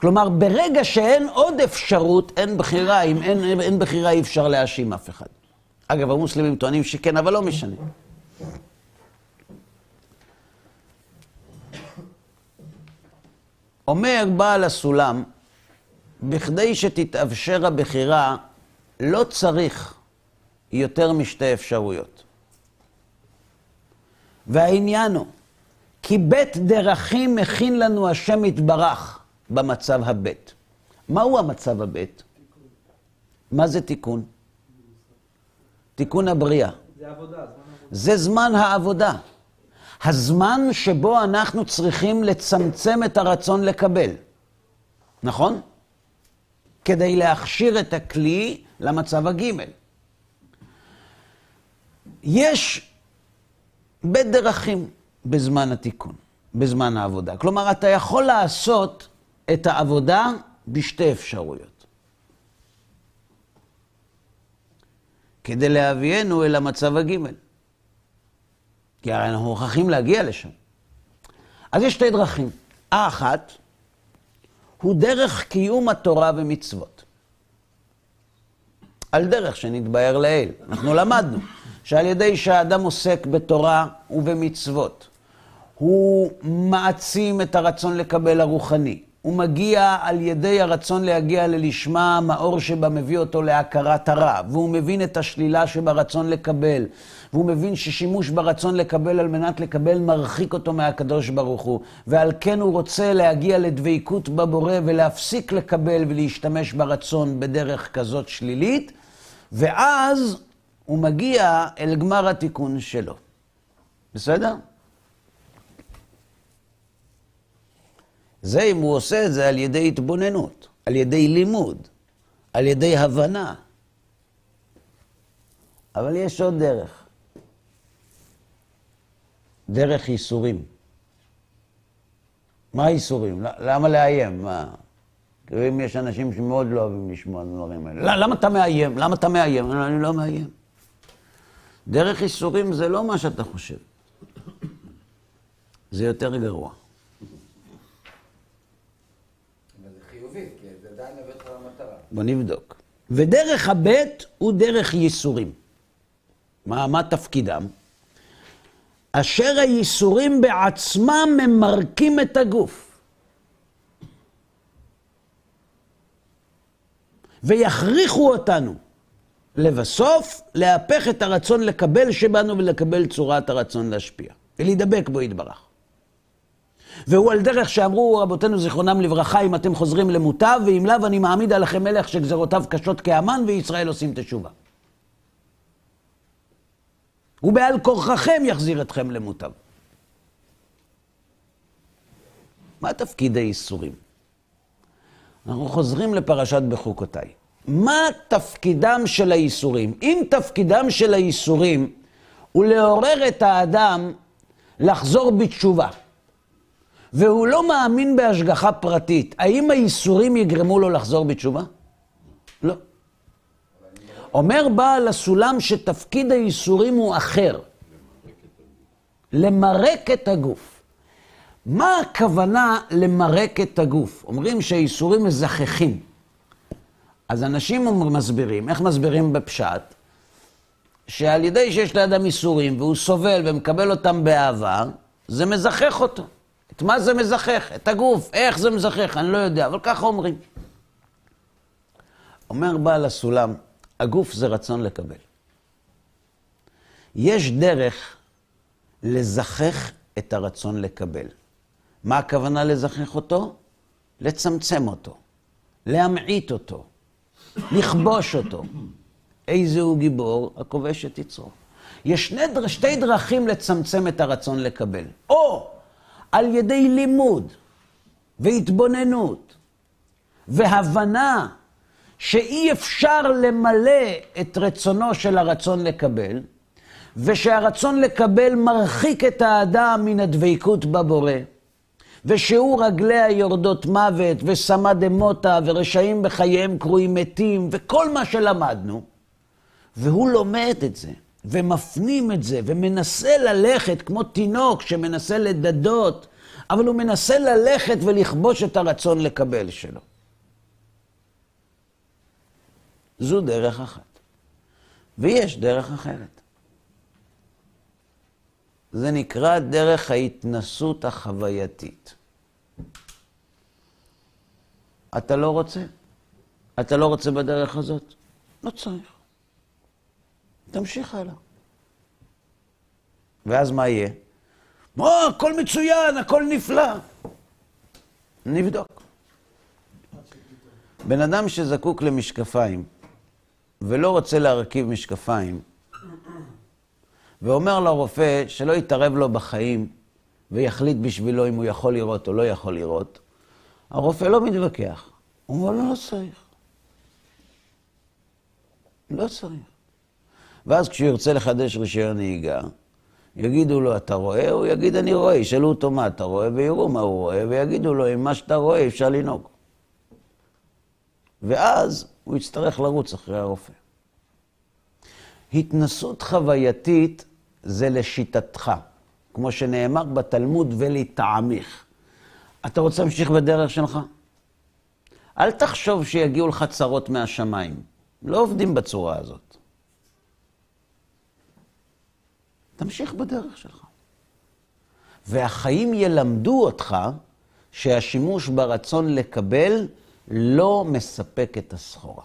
כלומר, 0.00 0.28
ברגע 0.28 0.84
שאין 0.84 1.28
עוד 1.28 1.60
אפשרות, 1.60 2.32
אין 2.36 2.56
בחירה. 2.56 3.02
אם 3.02 3.22
אין, 3.22 3.60
אין 3.60 3.78
בחירה, 3.78 4.10
אי 4.10 4.20
אפשר 4.20 4.48
להאשים 4.48 4.92
אף 4.92 5.10
אחד. 5.10 5.26
אגב, 5.88 6.10
המוסלמים 6.10 6.56
טוענים 6.56 6.84
שכן, 6.84 7.16
אבל 7.16 7.32
לא 7.32 7.42
משנה. 7.42 7.76
אומר 13.88 14.24
בעל 14.36 14.64
הסולם, 14.64 15.22
בכדי 16.22 16.74
שתתאפשר 16.74 17.66
הבחירה, 17.66 18.36
לא 19.00 19.24
צריך 19.24 19.94
יותר 20.72 21.12
משתי 21.12 21.52
אפשרויות. 21.54 22.22
והעניין 24.46 25.14
הוא, 25.14 25.26
כי 26.02 26.18
בית 26.18 26.56
דרכים 26.56 27.34
מכין 27.36 27.78
לנו 27.78 28.08
השם 28.08 28.44
יתברך 28.44 29.18
במצב 29.50 30.00
הבית. 30.04 30.54
מהו 31.08 31.38
המצב 31.38 31.82
הבית? 31.82 32.22
מה 33.52 33.66
זה 33.66 33.80
תיקון? 33.80 34.24
תיקון 35.94 36.28
הבריאה. 36.28 36.70
זה 36.98 37.10
עבודה. 37.10 37.44
זה 37.90 38.16
זמן 38.16 38.52
העבודה. 38.54 39.12
הזמן 40.04 40.60
שבו 40.72 41.24
אנחנו 41.24 41.64
צריכים 41.64 42.24
לצמצם 42.24 43.00
את 43.04 43.16
הרצון 43.16 43.64
לקבל, 43.64 44.10
נכון? 45.22 45.60
כדי 46.84 47.16
להכשיר 47.16 47.80
את 47.80 47.92
הכלי 47.92 48.64
למצב 48.80 49.26
הגימל. 49.26 49.70
יש 52.22 52.90
בית 54.04 54.26
דרכים 54.26 54.90
בזמן 55.26 55.72
התיקון, 55.72 56.14
בזמן 56.54 56.96
העבודה. 56.96 57.36
כלומר, 57.36 57.70
אתה 57.70 57.88
יכול 57.88 58.24
לעשות 58.24 59.08
את 59.52 59.66
העבודה 59.66 60.30
בשתי 60.68 61.12
אפשרויות. 61.12 61.86
כדי 65.44 65.68
להביאנו 65.68 66.44
אל 66.44 66.54
המצב 66.54 66.96
הגימל. 66.96 67.34
כי 69.04 69.12
הרי 69.12 69.28
אנחנו 69.28 69.44
מוכרחים 69.44 69.90
להגיע 69.90 70.22
לשם. 70.22 70.48
אז 71.72 71.82
יש 71.82 71.94
שתי 71.94 72.10
דרכים. 72.10 72.50
האחת, 72.92 73.52
הוא 74.82 74.94
דרך 74.94 75.44
קיום 75.48 75.88
התורה 75.88 76.32
ומצוות. 76.36 77.04
על 79.12 79.26
דרך 79.26 79.56
שנתבהר 79.56 80.18
לעיל. 80.18 80.48
אנחנו 80.68 80.94
למדנו 80.94 81.38
שעל 81.84 82.06
ידי 82.06 82.36
שהאדם 82.36 82.82
עוסק 82.82 83.26
בתורה 83.26 83.86
ובמצוות, 84.10 85.08
הוא 85.74 86.30
מעצים 86.42 87.40
את 87.40 87.54
הרצון 87.54 87.96
לקבל 87.96 88.40
הרוחני. 88.40 89.02
הוא 89.24 89.34
מגיע 89.34 89.96
על 90.02 90.20
ידי 90.20 90.60
הרצון 90.60 91.04
להגיע 91.04 91.46
ללשמה, 91.46 92.16
המאור 92.16 92.60
שבה 92.60 92.88
מביא 92.88 93.18
אותו 93.18 93.42
להכרת 93.42 94.08
הרע, 94.08 94.40
והוא 94.48 94.68
מבין 94.70 95.02
את 95.02 95.16
השלילה 95.16 95.66
שברצון 95.66 96.30
לקבל, 96.30 96.86
והוא 97.32 97.44
מבין 97.44 97.76
ששימוש 97.76 98.28
ברצון 98.28 98.74
לקבל 98.74 99.20
על 99.20 99.28
מנת 99.28 99.60
לקבל 99.60 99.98
מרחיק 99.98 100.52
אותו 100.52 100.72
מהקדוש 100.72 101.28
ברוך 101.28 101.62
הוא, 101.62 101.80
ועל 102.06 102.32
כן 102.40 102.60
הוא 102.60 102.72
רוצה 102.72 103.12
להגיע 103.12 103.58
לדבקות 103.58 104.28
בבורא 104.28 104.74
ולהפסיק 104.84 105.52
לקבל 105.52 106.04
ולהשתמש 106.08 106.72
ברצון 106.72 107.40
בדרך 107.40 107.92
כזאת 107.92 108.28
שלילית, 108.28 108.92
ואז 109.52 110.36
הוא 110.84 110.98
מגיע 110.98 111.66
אל 111.78 111.94
גמר 111.94 112.28
התיקון 112.28 112.80
שלו. 112.80 113.14
בסדר? 114.14 114.54
זה 118.44 118.62
אם 118.62 118.76
הוא 118.76 118.94
עושה 118.94 119.26
את 119.26 119.32
זה 119.32 119.48
על 119.48 119.58
ידי 119.58 119.88
התבוננות, 119.88 120.68
על 120.86 120.96
ידי 120.96 121.28
לימוד, 121.28 121.88
על 122.52 122.66
ידי 122.66 122.96
הבנה. 122.96 123.54
אבל 125.96 126.16
יש 126.16 126.40
עוד 126.40 126.58
דרך. 126.58 127.04
דרך 129.68 130.08
ייסורים. 130.08 130.62
מה 132.74 132.90
ייסורים? 132.90 133.42
למה 133.58 133.88
לאיים? 133.88 134.42
מה? 134.42 134.74
כאילו 135.46 135.68
אם 135.68 135.80
יש 135.80 135.96
אנשים 135.96 136.32
שמאוד 136.32 136.66
לא 136.70 136.80
אוהבים 136.80 137.10
לשמוע 137.10 137.42
על 137.42 137.48
הדברים 137.48 137.86
האלה. 137.86 138.16
למה 138.16 138.34
אתה 138.34 138.48
מאיים? 138.48 138.98
למה 138.98 139.14
אתה 139.14 139.28
מאיים? 139.28 139.72
אני 139.72 140.02
לא 140.02 140.14
מאיים. 140.14 140.50
דרך 141.88 142.22
ייסורים 142.22 142.72
זה 142.72 142.88
לא 142.88 143.04
מה 143.04 143.18
שאתה 143.18 143.44
חושב. 143.44 143.78
זה 145.90 146.04
יותר 146.04 146.36
גרוע. 146.36 146.83
בוא 152.14 152.22
נבדוק. 152.22 152.82
ודרך 153.10 153.68
הבית 153.68 154.26
הוא 154.38 154.52
דרך 154.52 154.94
ייסורים. 154.94 155.52
מה, 156.66 156.86
מה 156.86 157.02
תפקידם? 157.02 157.66
אשר 159.12 159.58
הייסורים 159.58 160.40
בעצמם 160.40 161.28
ממרקים 161.36 162.20
את 162.20 162.36
הגוף. 162.36 163.00
ויכריחו 167.42 168.32
אותנו 168.32 168.74
לבסוף 169.56 170.40
להפך 170.54 171.08
את 171.10 171.22
הרצון 171.22 171.60
לקבל 171.60 172.12
שבנו 172.12 172.58
ולקבל 172.58 173.06
צורת 173.06 173.50
הרצון 173.50 173.90
להשפיע, 173.90 174.32
ולהידבק 174.58 175.08
בו 175.08 175.20
יתברך. 175.20 175.73
והוא 177.06 177.32
על 177.32 177.40
דרך 177.40 177.68
שאמרו 177.68 178.18
רבותינו 178.18 178.58
זיכרונם 178.58 179.00
לברכה, 179.00 179.40
אם 179.40 179.54
אתם 179.54 179.74
חוזרים 179.74 180.10
למוטב, 180.10 180.60
ואם 180.66 180.86
לאו 180.86 181.06
אני 181.06 181.18
מעמיד 181.18 181.52
עליכם 181.52 181.84
מלך 181.84 182.08
שגזרותיו 182.08 182.64
קשות 182.68 183.00
כאמן, 183.00 183.44
וישראל 183.46 183.88
עושים 183.88 184.12
תשובה. 184.14 184.50
ובעל 187.42 187.80
כורחכם 187.80 188.42
יחזיר 188.44 188.82
אתכם 188.82 189.10
למוטב. 189.10 189.50
מה 192.80 192.92
תפקיד 192.92 193.36
הייסורים? 193.36 193.92
אנחנו 195.46 195.68
חוזרים 195.68 196.14
לפרשת 196.14 196.62
בחוקותיי. 196.62 197.28
מה 197.68 198.00
תפקידם 198.28 199.02
של 199.06 199.32
הייסורים? 199.32 199.94
אם 200.02 200.22
תפקידם 200.30 200.90
של 200.90 201.14
הייסורים 201.14 201.92
הוא 202.52 202.64
לעורר 202.64 203.28
את 203.28 203.42
האדם 203.42 204.12
לחזור 204.80 205.32
בתשובה, 205.32 205.88
והוא 207.14 207.46
לא 207.46 207.68
מאמין 207.68 208.16
בהשגחה 208.16 208.72
פרטית, 208.72 209.34
האם 209.38 209.70
הייסורים 209.70 210.36
יגרמו 210.36 210.78
לו 210.78 210.90
לחזור 210.90 211.24
בתשובה? 211.24 211.62
לא. 212.62 212.74
אומר 214.34 214.68
בעל 214.74 215.08
הסולם 215.08 215.60
שתפקיד 215.60 216.32
הייסורים 216.32 216.94
הוא 216.94 217.16
אחר. 217.16 217.60
למרק 219.32 220.10
את 220.10 220.28
הגוף. 220.28 220.82
מה 221.66 221.98
הכוונה 221.98 222.80
למרק 222.90 223.60
את 223.60 223.78
הגוף? 223.78 224.24
אומרים 224.26 224.60
שהייסורים 224.60 225.24
מזככים. 225.24 226.00
אז 227.28 227.42
אנשים 227.42 227.84
מסבירים, 228.12 228.68
איך 228.68 228.80
מסבירים 228.80 229.32
בפשט? 229.32 229.94
שעל 231.08 231.44
ידי 231.44 231.72
שיש 231.72 231.96
לאדם 231.96 232.26
ייסורים 232.26 232.80
והוא 232.80 232.94
סובל 232.94 233.42
ומקבל 233.44 233.90
אותם 233.90 234.24
באהבה, 234.24 234.84
זה 235.28 235.46
מזכך 235.46 236.00
אותו. 236.00 236.26
את 236.76 236.82
מה 236.82 237.00
זה 237.00 237.14
מזכך? 237.14 237.72
את 237.74 237.88
הגוף. 237.88 238.30
איך 238.32 238.58
זה 238.58 238.70
מזכך? 238.70 239.16
אני 239.16 239.32
לא 239.32 239.38
יודע, 239.38 239.66
אבל 239.66 239.78
ככה 239.82 240.06
אומרים. 240.06 240.34
אומר 242.50 242.76
בעל 242.76 243.04
הסולם, 243.04 243.54
הגוף 244.00 244.32
זה 244.32 244.46
רצון 244.46 244.82
לקבל. 244.82 245.16
יש 247.14 247.50
דרך 247.50 248.16
לזכך 249.02 249.90
את 250.18 250.32
הרצון 250.32 250.80
לקבל. 250.80 251.26
מה 252.04 252.18
הכוונה 252.18 252.64
לזכך 252.64 253.14
אותו? 253.14 253.56
לצמצם 254.20 254.88
אותו, 254.88 255.16
להמעיט 255.86 256.52
אותו, 256.52 256.84
לכבוש 257.56 258.34
אותו. 258.34 258.62
איזה 259.48 259.80
הוא 259.80 259.98
גיבור? 259.98 260.54
הכובש 260.56 261.04
את 261.04 261.18
יצרו. 261.18 261.50
יש 262.04 262.28
שני, 262.28 262.42
שתי 262.66 262.96
דרכים 262.96 263.48
לצמצם 263.48 264.08
את 264.08 264.20
הרצון 264.20 264.58
לקבל. 264.58 265.04
או 265.30 265.73
על 266.34 266.54
ידי 266.54 266.88
לימוד 266.88 267.52
והתבוננות 268.40 269.54
והבנה 270.48 271.48
שאי 272.18 272.72
אפשר 272.72 273.22
למלא 273.22 274.06
את 274.40 274.58
רצונו 274.58 275.14
של 275.14 275.38
הרצון 275.38 275.84
לקבל, 275.84 276.40
ושהרצון 277.16 278.00
לקבל 278.00 278.54
מרחיק 278.54 279.24
את 279.24 279.42
האדם 279.42 280.00
מן 280.04 280.20
הדבקות 280.20 280.84
בבורא, 280.84 281.32
ושהוא 282.24 282.84
רגליה 282.84 283.30
יורדות 283.30 283.86
מוות, 283.86 284.38
ושמה 284.44 284.94
דמותה, 284.94 285.58
ורשעים 285.64 286.22
בחייהם 286.22 286.78
קרויים 286.78 287.14
מתים, 287.14 287.68
וכל 287.72 288.10
מה 288.12 288.24
שלמדנו, 288.24 289.02
והוא 289.96 290.28
לומד 290.30 290.76
את 290.86 290.96
זה. 290.96 291.10
ומפנים 291.44 292.32
את 292.32 292.42
זה, 292.42 292.60
ומנסה 292.64 293.38
ללכת 293.38 294.02
כמו 294.02 294.22
תינוק 294.22 294.82
שמנסה 294.82 295.38
לדדות, 295.38 296.26
אבל 296.70 296.86
הוא 296.86 296.94
מנסה 296.94 297.38
ללכת 297.38 297.96
ולכבוש 298.04 298.62
את 298.62 298.76
הרצון 298.76 299.20
לקבל 299.20 299.70
שלו. 299.70 300.00
זו 303.18 303.40
דרך 303.40 303.80
אחת. 303.80 304.02
ויש 305.18 305.58
דרך 305.58 305.92
אחרת. 305.92 306.40
זה 308.92 309.10
נקרא 309.10 309.58
דרך 309.58 310.10
ההתנסות 310.10 311.04
החווייתית. 311.04 312.14
אתה 315.18 315.36
לא 315.36 315.50
רוצה? 315.50 315.84
אתה 316.80 316.96
לא 316.96 317.06
רוצה 317.06 317.30
בדרך 317.30 317.76
הזאת? 317.76 318.14
לא 318.62 318.70
צריך. 318.70 319.13
תמשיך 320.74 321.14
הלאה. 321.14 321.34
ואז 323.46 323.70
מה 323.70 323.88
יהיה? 323.88 324.08
מה, 324.96 325.26
הכל 325.26 325.60
מצוין, 325.60 326.16
הכל 326.16 326.44
נפלא. 326.48 326.92
נבדוק. 328.46 329.02
בן 331.08 331.20
אדם 331.20 331.48
שזקוק 331.48 332.02
למשקפיים 332.02 332.84
ולא 333.82 334.10
רוצה 334.10 334.38
להרכיב 334.38 334.86
משקפיים, 334.86 335.60
ואומר 337.42 337.80
לרופא 337.80 338.44
שלא 338.48 338.72
יתערב 338.72 339.14
לו 339.14 339.28
בחיים 339.28 339.88
ויחליט 340.50 340.96
בשבילו 340.96 341.48
אם 341.48 341.54
הוא 341.54 341.64
יכול 341.64 341.94
לראות 341.94 342.28
או 342.28 342.32
לא 342.32 342.46
יכול 342.46 342.74
לראות, 342.74 343.18
הרופא 343.90 344.24
לא 344.24 344.44
מתווכח. 344.44 345.10
הוא 345.46 345.68
אומר 345.68 345.82
לו, 345.82 345.90
לא 345.90 345.94
צריך. 346.10 346.44
לא 349.10 349.28
צריך. 349.28 349.73
ואז 350.66 350.88
כשהוא 350.88 351.08
ירצה 351.08 351.32
לחדש 351.32 351.76
רישיון 351.76 352.16
נהיגה, 352.16 352.60
יגידו 353.36 353.80
לו, 353.80 353.96
אתה 353.96 354.14
רואה? 354.14 354.50
הוא 354.50 354.66
יגיד, 354.66 354.96
אני 354.96 355.14
רואה. 355.14 355.34
ישאלו 355.34 355.68
אותו, 355.68 355.90
מה 355.90 356.06
אתה 356.06 356.24
רואה? 356.24 356.48
ויראו 356.54 356.88
מה 356.88 357.00
הוא 357.00 357.20
רואה, 357.20 357.44
ויגידו 357.48 357.94
לו, 357.94 358.12
אם 358.14 358.24
מה 358.24 358.34
שאתה 358.34 358.54
רואה 358.54 358.86
אפשר 358.86 359.08
לנהוג. 359.08 359.48
ואז 361.42 362.06
הוא 362.24 362.36
יצטרך 362.36 362.80
לרוץ 362.80 363.14
אחרי 363.14 363.38
הרופא. 363.38 363.72
התנסות 365.54 366.22
חווייתית 366.22 367.24
זה 367.62 367.88
לשיטתך, 367.90 368.72
כמו 369.34 369.52
שנאמר 369.52 370.04
בתלמוד 370.04 370.74
ולטעמיך. 370.78 371.84
אתה 372.66 372.80
רוצה 372.80 373.02
להמשיך 373.02 373.30
בדרך 373.30 373.70
שלך? 373.70 373.98
אל 375.38 375.50
תחשוב 375.50 376.04
שיגיעו 376.04 376.48
לך 376.48 376.64
צרות 376.70 377.08
מהשמיים. 377.08 377.82
לא 378.22 378.40
עובדים 378.42 378.74
בצורה 378.74 379.16
הזאת. 379.18 379.56
תמשיך 382.76 383.14
בדרך 383.14 383.58
שלך. 383.58 383.84
והחיים 385.26 385.94
ילמדו 385.94 386.64
אותך 386.64 386.96
שהשימוש 387.72 388.48
ברצון 388.48 389.14
לקבל 389.14 389.88
לא 390.28 390.84
מספק 390.84 391.54
את 391.58 391.72
הסחורה. 391.72 392.24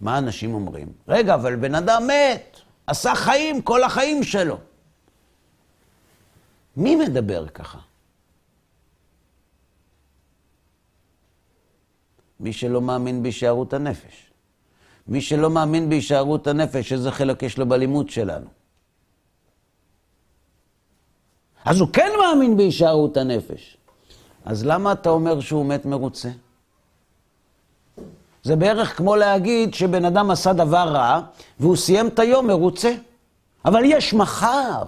מה 0.00 0.18
אנשים 0.18 0.54
אומרים? 0.54 0.92
רגע, 1.08 1.34
אבל 1.34 1.56
בן 1.56 1.74
אדם 1.74 2.02
מת, 2.06 2.56
עשה 2.86 3.14
חיים 3.14 3.62
כל 3.62 3.84
החיים 3.84 4.22
שלו. 4.22 4.58
מי 6.76 6.96
מדבר 6.96 7.48
ככה? 7.48 7.78
מי 12.40 12.52
שלא 12.52 12.80
מאמין 12.80 13.22
בהישארות 13.22 13.72
הנפש. 13.72 14.31
מי 15.08 15.20
שלא 15.20 15.50
מאמין 15.50 15.88
בהישארות 15.88 16.46
הנפש, 16.46 16.92
איזה 16.92 17.10
חלק 17.10 17.42
יש 17.42 17.58
לו 17.58 17.68
בלימוד 17.68 18.10
שלנו? 18.10 18.46
אז 21.64 21.80
הוא 21.80 21.88
כן 21.92 22.10
מאמין 22.20 22.56
בהישארות 22.56 23.16
הנפש. 23.16 23.76
אז 24.44 24.66
למה 24.66 24.92
אתה 24.92 25.10
אומר 25.10 25.40
שהוא 25.40 25.66
מת 25.66 25.86
מרוצה? 25.86 26.28
זה 28.42 28.56
בערך 28.56 28.96
כמו 28.96 29.16
להגיד 29.16 29.74
שבן 29.74 30.04
אדם 30.04 30.30
עשה 30.30 30.52
דבר 30.52 30.88
רע, 30.88 31.20
והוא 31.60 31.76
סיים 31.76 32.08
את 32.08 32.18
היום 32.18 32.46
מרוצה. 32.46 32.94
אבל 33.64 33.82
יש 33.84 34.14
מחר. 34.14 34.82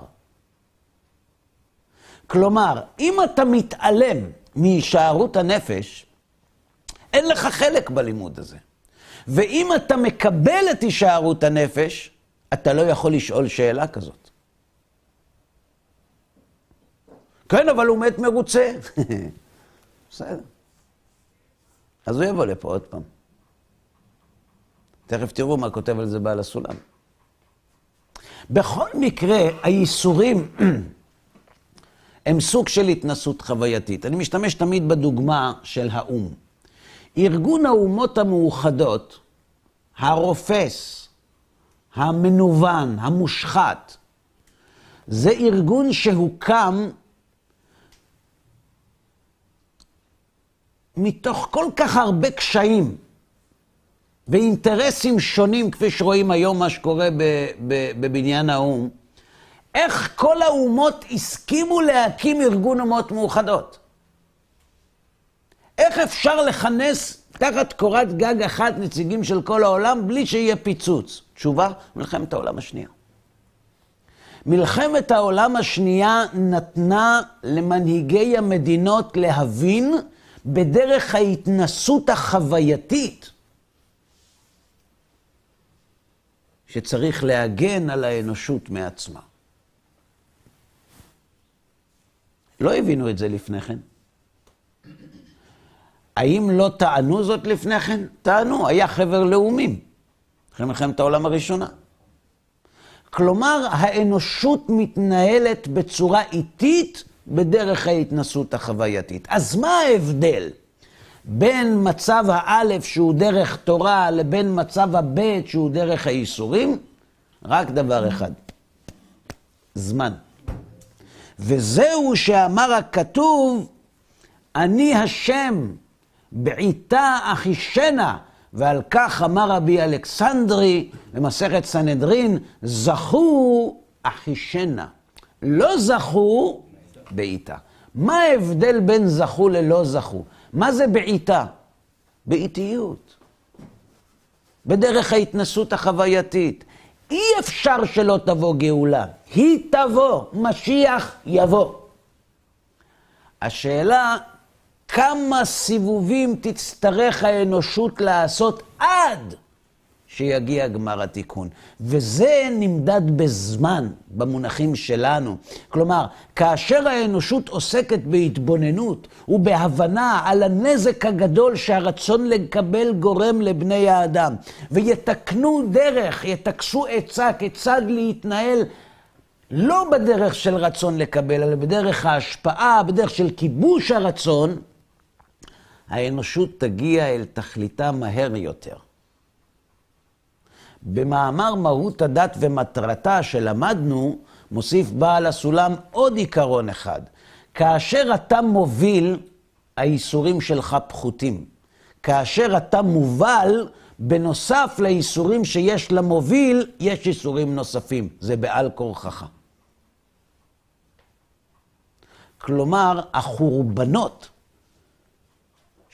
כלומר, 2.27 2.83
אם 2.99 3.15
אתה 3.25 3.45
מתעלם 3.45 4.19
מהישארות 4.55 5.37
הנפש, 5.37 6.07
אין 7.13 7.29
לך 7.29 7.47
חלק 7.47 7.91
בלימוד 7.91 8.39
הזה. 8.39 8.57
ואם 9.29 9.69
אתה 9.77 9.97
מקבל 9.97 10.65
את 10.71 10.81
הישארות 10.81 11.45
הנפש, 11.45 12.11
אתה 12.53 12.73
לא 12.73 12.83
יכול 12.83 13.13
לשאול 13.13 13.49
שאלה 13.49 13.87
כזאת. 13.87 14.31
כן, 17.49 17.69
אבל 17.69 17.87
הוא 17.87 17.99
מת 17.99 18.19
מרוצה. 18.19 18.73
בסדר. 20.11 20.41
אז 22.07 22.17
הוא 22.17 22.25
יבוא 22.25 22.47
לפה 22.47 22.69
עוד 22.69 22.83
פעם. 22.83 23.03
תכף 25.07 25.33
תראו 25.33 25.57
מה 25.57 25.71
כותב 25.71 25.99
על 25.99 26.07
זה 26.07 26.19
בעל 26.19 26.41
הסולם. 26.41 26.75
בכל 28.51 28.89
מקרה, 28.95 29.39
הייסורים 29.63 30.49
הם 32.27 32.41
סוג 32.41 32.69
של 32.69 32.89
התנסות 32.89 33.43
חווייתית. 33.43 34.07
אני 34.07 34.17
משתמש 34.17 34.55
תמיד 34.55 34.89
בדוגמה 34.89 35.53
של 35.63 35.89
האו"ם. 35.93 36.44
ארגון 37.19 37.67
האומות 37.67 38.19
המאוחדות, 38.19 39.21
הרופס, 39.97 41.09
המנוון, 41.95 42.99
המושחת, 42.99 43.97
זה 45.07 45.31
ארגון 45.31 45.93
שהוקם 45.93 46.91
מתוך 50.97 51.49
כל 51.51 51.67
כך 51.77 51.97
הרבה 51.97 52.31
קשיים 52.31 52.97
ואינטרסים 54.29 55.21
שונים, 55.21 55.71
כפי 55.71 55.91
שרואים 55.91 56.31
היום 56.31 56.59
מה 56.59 56.71
שקורה 56.71 57.09
בבניין 58.01 58.51
האו"ם, 58.51 58.89
איך 59.75 60.13
כל 60.17 60.43
האומות 60.43 61.05
הסכימו 61.11 61.81
להקים 61.81 62.41
ארגון 62.41 62.81
אומות 62.81 63.13
מאוחדות? 63.13 63.79
איך 65.79 65.99
אפשר 65.99 66.43
לכנס 66.43 67.25
תחת 67.33 67.73
קורת 67.73 68.17
גג 68.17 68.43
אחת 68.43 68.75
נציגים 68.79 69.25
של 69.25 69.43
כל 69.43 69.65
העולם 69.65 70.09
בלי 70.09 70.27
שיהיה 70.27 70.57
פיצוץ? 70.57 71.23
תשובה, 71.35 71.73
מלחמת 71.97 72.33
העולם 72.33 72.59
השנייה. 72.59 72.89
מלחמת 74.47 75.11
העולם 75.11 75.57
השנייה 75.57 76.25
נתנה 76.35 77.21
למנהיגי 77.43 78.39
המדינות 78.39 79.17
להבין 79.17 79.95
בדרך 80.47 81.15
ההתנסות 81.15 82.09
החווייתית 82.09 83.31
שצריך 86.67 87.25
להגן 87.25 87.91
על 87.91 88.05
האנושות 88.05 88.71
מעצמה. 88.71 89.21
לא 92.61 92.75
הבינו 92.75 93.11
את 93.11 93.19
זה 93.19 93.29
לפני 93.29 93.61
כן. 93.61 93.79
האם 96.17 96.51
לא 96.51 96.71
טענו 96.77 97.25
זאת 97.25 97.47
לפני 97.47 97.81
כן? 97.81 98.01
טענו, 98.23 98.69
היה 98.69 98.89
חבר 98.89 99.25
לאומים, 99.25 99.79
אחרי 100.55 100.67
מלחמת 100.67 101.01
העולם 101.01 101.27
הראשונה. 101.27 101.67
כלומר, 103.11 103.67
האנושות 103.71 104.65
מתנהלת 104.69 105.69
בצורה 105.69 106.23
איטית 106.33 107.05
בדרך 107.27 107.87
ההתנסות 107.87 108.55
החווייתית. 108.55 109.27
אז 109.31 109.57
מה 109.57 109.69
ההבדל 109.69 110.49
בין 111.25 111.89
מצב 111.89 112.25
האלף, 112.29 112.85
שהוא 112.85 113.15
דרך 113.15 113.57
תורה, 113.57 114.11
לבין 114.11 114.61
מצב 114.61 114.97
הבית, 114.97 115.49
שהוא 115.49 115.71
דרך 115.71 116.07
הייסורים? 116.07 116.79
רק 117.45 117.71
דבר 117.71 118.09
אחד, 118.09 118.31
זמן. 119.75 120.13
וזהו 121.39 122.17
שאמר 122.17 122.73
הכתוב, 122.73 123.69
אני 124.57 124.95
השם, 124.95 125.75
בעיתה 126.35 127.19
אחישנה, 127.23 128.19
ועל 128.53 128.83
כך 128.91 129.23
אמר 129.23 129.51
רבי 129.51 129.83
אלכסנדרי 129.83 130.91
במסכת 131.13 131.65
סנהדרין, 131.65 132.39
זכו 132.63 133.77
אחישנה. 134.03 134.87
לא 135.43 135.79
זכו 135.79 136.63
בעיטה. 137.11 137.57
מה 137.95 138.17
ההבדל 138.17 138.81
בין 138.81 139.09
זכו 139.09 139.49
ללא 139.49 139.85
זכו? 139.85 140.25
מה 140.53 140.73
זה 140.73 140.87
בעיטה? 140.87 141.47
באיטיות. 142.27 143.17
בדרך 144.67 145.13
ההתנסות 145.13 145.73
החווייתית. 145.73 146.65
אי 147.11 147.23
אפשר 147.41 147.85
שלא 147.85 148.19
תבוא 148.25 148.55
גאולה. 148.55 149.07
היא 149.35 149.73
תבוא, 149.73 150.25
משיח 150.33 151.15
יבוא. 151.27 151.73
השאלה, 153.43 154.17
כמה 154.95 155.45
סיבובים 155.45 156.37
תצטרך 156.41 157.25
האנושות 157.25 158.01
לעשות 158.01 158.63
עד 158.79 159.35
שיגיע 160.07 160.69
גמר 160.69 161.03
התיקון. 161.03 161.49
וזה 161.81 162.49
נמדד 162.53 163.17
בזמן, 163.17 163.89
במונחים 164.11 164.75
שלנו. 164.75 165.37
כלומר, 165.69 166.07
כאשר 166.37 166.89
האנושות 166.89 167.49
עוסקת 167.49 167.99
בהתבוננות 167.99 169.09
ובהבנה 169.29 170.21
על 170.25 170.43
הנזק 170.43 171.07
הגדול 171.07 171.57
שהרצון 171.57 172.29
לקבל 172.29 172.93
גורם 172.93 173.41
לבני 173.41 173.89
האדם, 173.89 174.35
ויתקנו 174.71 175.63
דרך, 175.71 176.25
יטכסו 176.25 176.87
עצה 176.87 177.33
כיצד 177.33 177.83
להתנהל 177.87 178.63
לא 179.51 179.87
בדרך 179.93 180.35
של 180.35 180.55
רצון 180.55 180.99
לקבל, 180.99 181.43
אלא 181.43 181.57
בדרך 181.57 182.07
ההשפעה, 182.07 182.83
בדרך 182.83 183.11
של 183.11 183.31
כיבוש 183.37 183.91
הרצון, 183.91 184.57
האנושות 185.89 186.49
תגיע 186.59 187.07
אל 187.07 187.25
תכליתה 187.33 187.93
מהר 187.93 188.37
יותר. 188.37 188.77
במאמר 190.83 191.55
מהות 191.55 192.03
הדת 192.03 192.37
ומטרתה 192.41 193.23
שלמדנו, 193.23 194.19
מוסיף 194.51 194.91
בעל 194.91 195.27
הסולם 195.27 195.75
עוד 195.91 196.17
עיקרון 196.17 196.69
אחד. 196.69 197.01
כאשר 197.55 198.11
אתה 198.15 198.43
מוביל, 198.43 199.17
האיסורים 199.77 200.41
שלך 200.41 200.77
פחותים. 200.89 201.45
כאשר 202.03 202.57
אתה 202.57 202.83
מובל, 202.83 203.69
בנוסף 203.99 204.77
לאיסורים 204.79 205.45
שיש 205.45 205.93
למוביל, 205.93 206.67
יש 206.81 207.07
איסורים 207.07 207.55
נוספים. 207.55 208.09
זה 208.21 208.37
בעל 208.37 208.71
כורחך. 208.75 209.25
כלומר, 212.39 213.01
החורבנות 213.15 214.29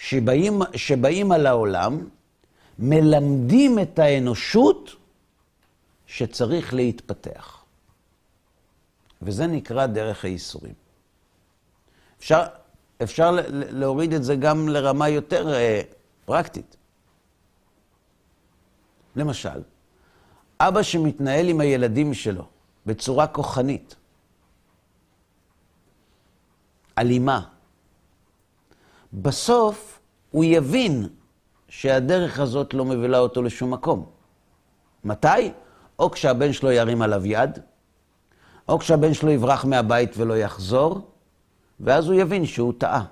שבאים, 0.01 0.61
שבאים 0.77 1.33
על 1.33 1.47
העולם, 1.47 2.09
מלמדים 2.79 3.79
את 3.79 3.99
האנושות 3.99 4.91
שצריך 6.07 6.75
להתפתח. 6.75 7.65
וזה 9.23 9.47
נקרא 9.47 9.87
דרך 9.87 10.25
הייסורים. 10.25 10.75
אפשר, 12.19 12.43
אפשר 13.03 13.39
להוריד 13.53 14.13
את 14.13 14.25
זה 14.25 14.37
גם 14.37 14.69
לרמה 14.69 15.09
יותר 15.09 15.55
אה, 15.55 15.81
פרקטית. 16.25 16.77
למשל, 19.17 19.63
אבא 20.61 20.83
שמתנהל 20.83 21.49
עם 21.49 21.61
הילדים 21.61 22.15
שלו 22.15 22.47
בצורה 22.87 23.27
כוחנית, 23.27 23.97
אלימה, 26.99 27.49
בסוף 29.13 30.01
הוא 30.31 30.45
יבין 30.45 31.09
שהדרך 31.69 32.41
הזאת 32.41 32.75
לא 32.75 32.85
מובילה 32.85 33.19
אותו 33.19 33.43
לשום 33.43 33.71
מקום. 33.71 34.05
מתי? 35.05 35.51
או 35.99 36.11
כשהבן 36.11 36.53
שלו 36.53 36.73
ירים 36.73 37.03
עליו 37.03 37.27
יד, 37.27 37.59
או 38.69 38.79
כשהבן 38.79 39.15
שלו 39.15 39.31
יברח 39.31 39.65
מהבית 39.65 40.13
ולא 40.17 40.37
יחזור, 40.37 41.01
ואז 41.81 42.07
הוא 42.07 42.15
יבין 42.15 42.47
שהוא 42.47 42.73
טעה. 42.79 43.05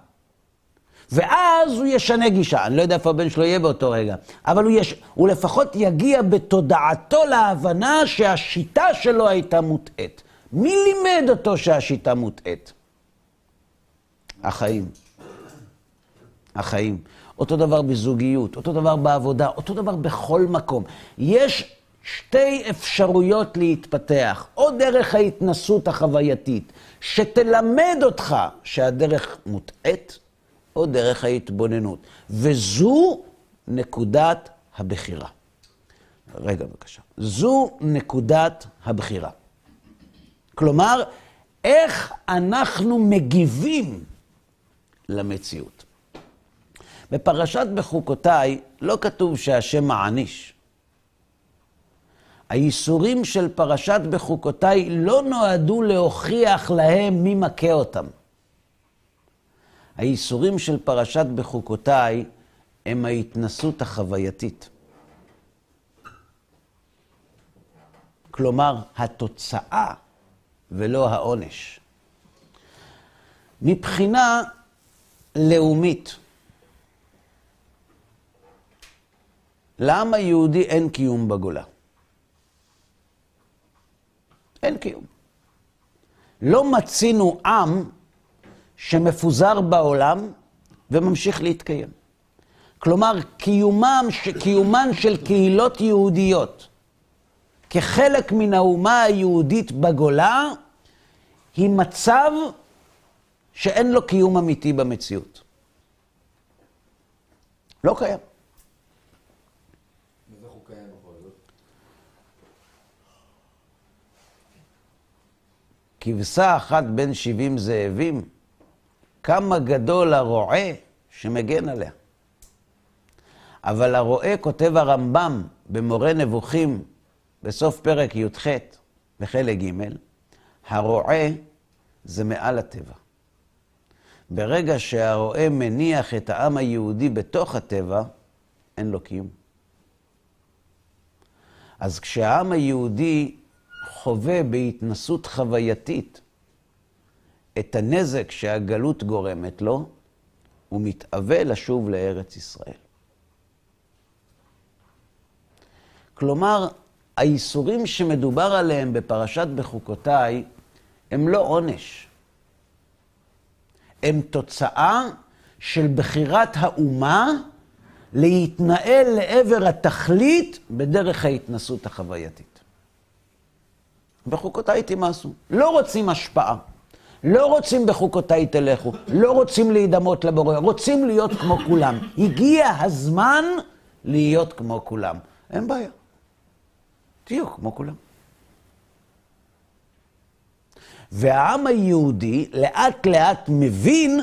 ואז 1.13 1.73
הוא 1.73 1.87
ישנה 1.87 2.29
גישה. 2.29 2.67
אני 2.67 2.77
לא 2.77 2.83
יודע 2.83 2.95
איפה 2.95 3.11
הבן 3.11 3.31
שלו 3.31 3.45
יהיה 3.45 3.59
באותו 3.59 3.91
רגע, 3.91 4.17
אבל 4.47 4.65
הוא, 4.65 4.73
יש, 4.73 4.95
הוא 5.15 5.29
לפחות 5.29 5.69
יגיע 5.75 6.23
בתודעתו 6.23 7.25
להבנה 7.25 8.07
שהשיטה 8.07 8.95
שלו 8.95 9.29
הייתה 9.29 9.61
מוטעית. 9.61 10.23
מי 10.53 10.75
לימד 10.85 11.31
אותו 11.31 11.59
שהשיטה 11.59 12.15
מוטעית? 12.15 12.73
החיים. 14.43 14.89
החיים. 16.59 16.99
אותו 17.39 17.57
דבר 17.57 17.83
בזוגיות, 17.83 18.57
אותו 18.57 18.73
דבר 18.73 18.97
בעבודה, 18.97 19.47
אותו 19.47 19.75
דבר 19.75 19.97
בכל 19.97 20.47
מקום. 20.49 20.85
יש 21.19 21.75
שתי 22.03 22.71
אפשרויות 22.71 23.57
להתפתח, 23.57 24.47
או 24.57 24.71
דרך 24.71 25.15
ההתנסות 25.15 25.89
החווייתית, 25.89 26.73
שתלמד 27.01 27.99
אותך 28.03 28.37
שהדרך 28.63 29.39
מוטעית, 29.47 30.19
או 30.77 30.87
דרך 30.87 31.25
ההתבוננות. 31.25 31.99
וזו 32.31 33.21
נקודת 33.69 34.49
הבחירה. 34.77 35.29
רגע, 36.35 36.67
בבקשה. 36.67 37.03
זו 37.17 37.71
נקודת 37.81 38.67
הבחירה. 38.85 39.31
כלומר, 40.55 41.03
איך 41.65 42.13
אנחנו 42.29 42.99
מגיבים 42.99 44.05
למציאות. 45.09 45.78
בפרשת 47.11 47.67
בחוקותיי 47.75 48.61
לא 48.81 48.99
כתוב 49.01 49.39
שהשם 49.39 49.85
מעניש. 49.85 50.55
הייסורים 52.49 53.25
של 53.25 53.49
פרשת 53.55 54.01
בחוקותיי 54.11 54.91
לא 54.91 55.23
נועדו 55.23 55.83
להוכיח 55.83 56.71
להם 56.71 57.25
מי 57.25 57.35
מכה 57.35 57.73
אותם. 57.73 58.07
הייסורים 59.97 60.59
של 60.59 60.79
פרשת 60.85 61.27
בחוקותיי 61.35 62.25
הם 62.87 63.05
ההתנסות 63.05 63.83
החווייתית. 63.83 64.69
כלומר, 68.31 68.83
התוצאה 68.97 69.95
ולא 70.71 71.09
העונש. 71.09 71.81
מבחינה 73.63 74.43
לאומית, 75.37 76.17
לעם 79.79 80.15
היהודי 80.15 80.63
אין 80.63 80.89
קיום 80.89 81.29
בגולה. 81.29 81.65
אין 84.63 84.79
קיום. 84.79 85.05
לא 86.43 86.73
מצינו 86.73 87.41
עם 87.47 87.91
שמפוזר 88.77 89.61
בעולם 89.61 90.33
וממשיך 90.91 91.43
להתקיים. 91.43 91.89
כלומר, 92.79 93.13
קיומם, 93.37 94.07
קיומן 94.41 94.89
של 94.93 95.25
קהילות 95.25 95.81
יהודיות 95.81 96.69
כחלק 97.71 98.33
מן 98.33 98.55
האומה 98.55 99.03
היהודית 99.03 99.73
בגולה, 99.73 100.45
היא 101.57 101.71
מצב 101.71 102.33
שאין 103.53 103.93
לו 103.93 104.07
קיום 104.07 104.37
אמיתי 104.37 104.73
במציאות. 104.73 105.43
לא 107.85 107.95
קיים. 107.99 108.19
ואיך 110.41 110.53
הוא 110.53 110.63
קיים 110.67 110.89
בכל 110.89 111.13
זאת? 111.23 111.53
כבשה 116.01 116.57
אחת 116.57 116.85
בין 116.85 117.15
שבעים 117.15 117.59
זאבים, 117.59 118.29
כמה 119.23 119.59
גדול 119.59 120.15
הרועה 120.15 120.73
שמגן 121.11 121.69
עליה. 121.69 121.91
אבל 123.65 123.95
הרועה, 123.95 124.37
כותב 124.37 124.77
הרמב"ם 124.77 125.43
במורה 125.69 126.13
נבוכים, 126.13 126.83
בסוף 127.43 127.81
פרק 127.81 128.17
י"ח, 128.17 128.47
בחלק 129.21 129.59
ג', 129.59 129.73
הרועה 130.69 131.29
זה 132.05 132.25
מעל 132.25 132.59
הטבע. 132.59 132.95
ברגע 134.31 134.79
שהרועה 134.79 135.49
מניח 135.49 136.15
את 136.15 136.31
העם 136.31 136.57
היהודי 136.57 137.09
בתוך 137.09 137.55
הטבע, 137.55 138.03
אין 138.77 138.91
לו 138.91 139.01
קיום. 139.01 139.29
אז 141.81 142.01
כשהעם 142.01 142.53
היהודי 142.53 143.37
חווה 144.03 144.43
בהתנסות 144.43 145.27
חווייתית 145.27 146.21
את 147.59 147.75
הנזק 147.75 148.31
שהגלות 148.31 149.05
גורמת 149.05 149.63
לו, 149.63 149.89
הוא 150.69 150.81
מתאווה 150.85 151.45
לשוב 151.45 151.91
לארץ 151.91 152.37
ישראל. 152.37 152.77
כלומר, 156.15 156.69
האיסורים 157.17 157.87
שמדובר 157.87 158.53
עליהם 158.53 158.93
בפרשת 158.93 159.47
בחוקותיי 159.55 160.45
הם 161.11 161.29
לא 161.29 161.41
עונש. 161.41 162.07
הם 164.03 164.21
תוצאה 164.21 165.03
של 165.59 165.87
בחירת 165.95 166.51
האומה 166.55 167.31
להתנהל 168.13 169.07
לעבר 169.17 169.69
התכלית 169.69 170.59
בדרך 170.71 171.25
ההתנסות 171.25 171.87
החווייתית. 171.87 172.58
בחוקותיי 174.31 174.83
תימאסו. 174.83 175.33
לא 175.51 175.71
רוצים 175.71 176.09
השפעה. 176.09 176.57
לא 177.25 177.47
רוצים 177.47 177.87
בחוקותיי 177.87 178.47
תלכו, 178.47 178.93
לא 179.09 179.33
רוצים 179.33 179.71
להידמות 179.71 180.25
לבורא, 180.25 180.59
רוצים 180.59 181.07
להיות 181.07 181.33
כמו 181.33 181.59
כולם. 181.67 181.99
הגיע 182.19 182.69
הזמן 182.81 183.45
להיות 184.05 184.53
כמו 184.53 184.85
כולם. 184.85 185.17
אין 185.51 185.67
בעיה. 185.67 185.89
תהיו 187.25 187.47
כמו 187.55 187.75
כולם. 187.75 187.95
והעם 191.13 191.67
היהודי 191.67 192.51
לאט 192.53 193.07
לאט 193.07 193.49
מבין 193.49 194.21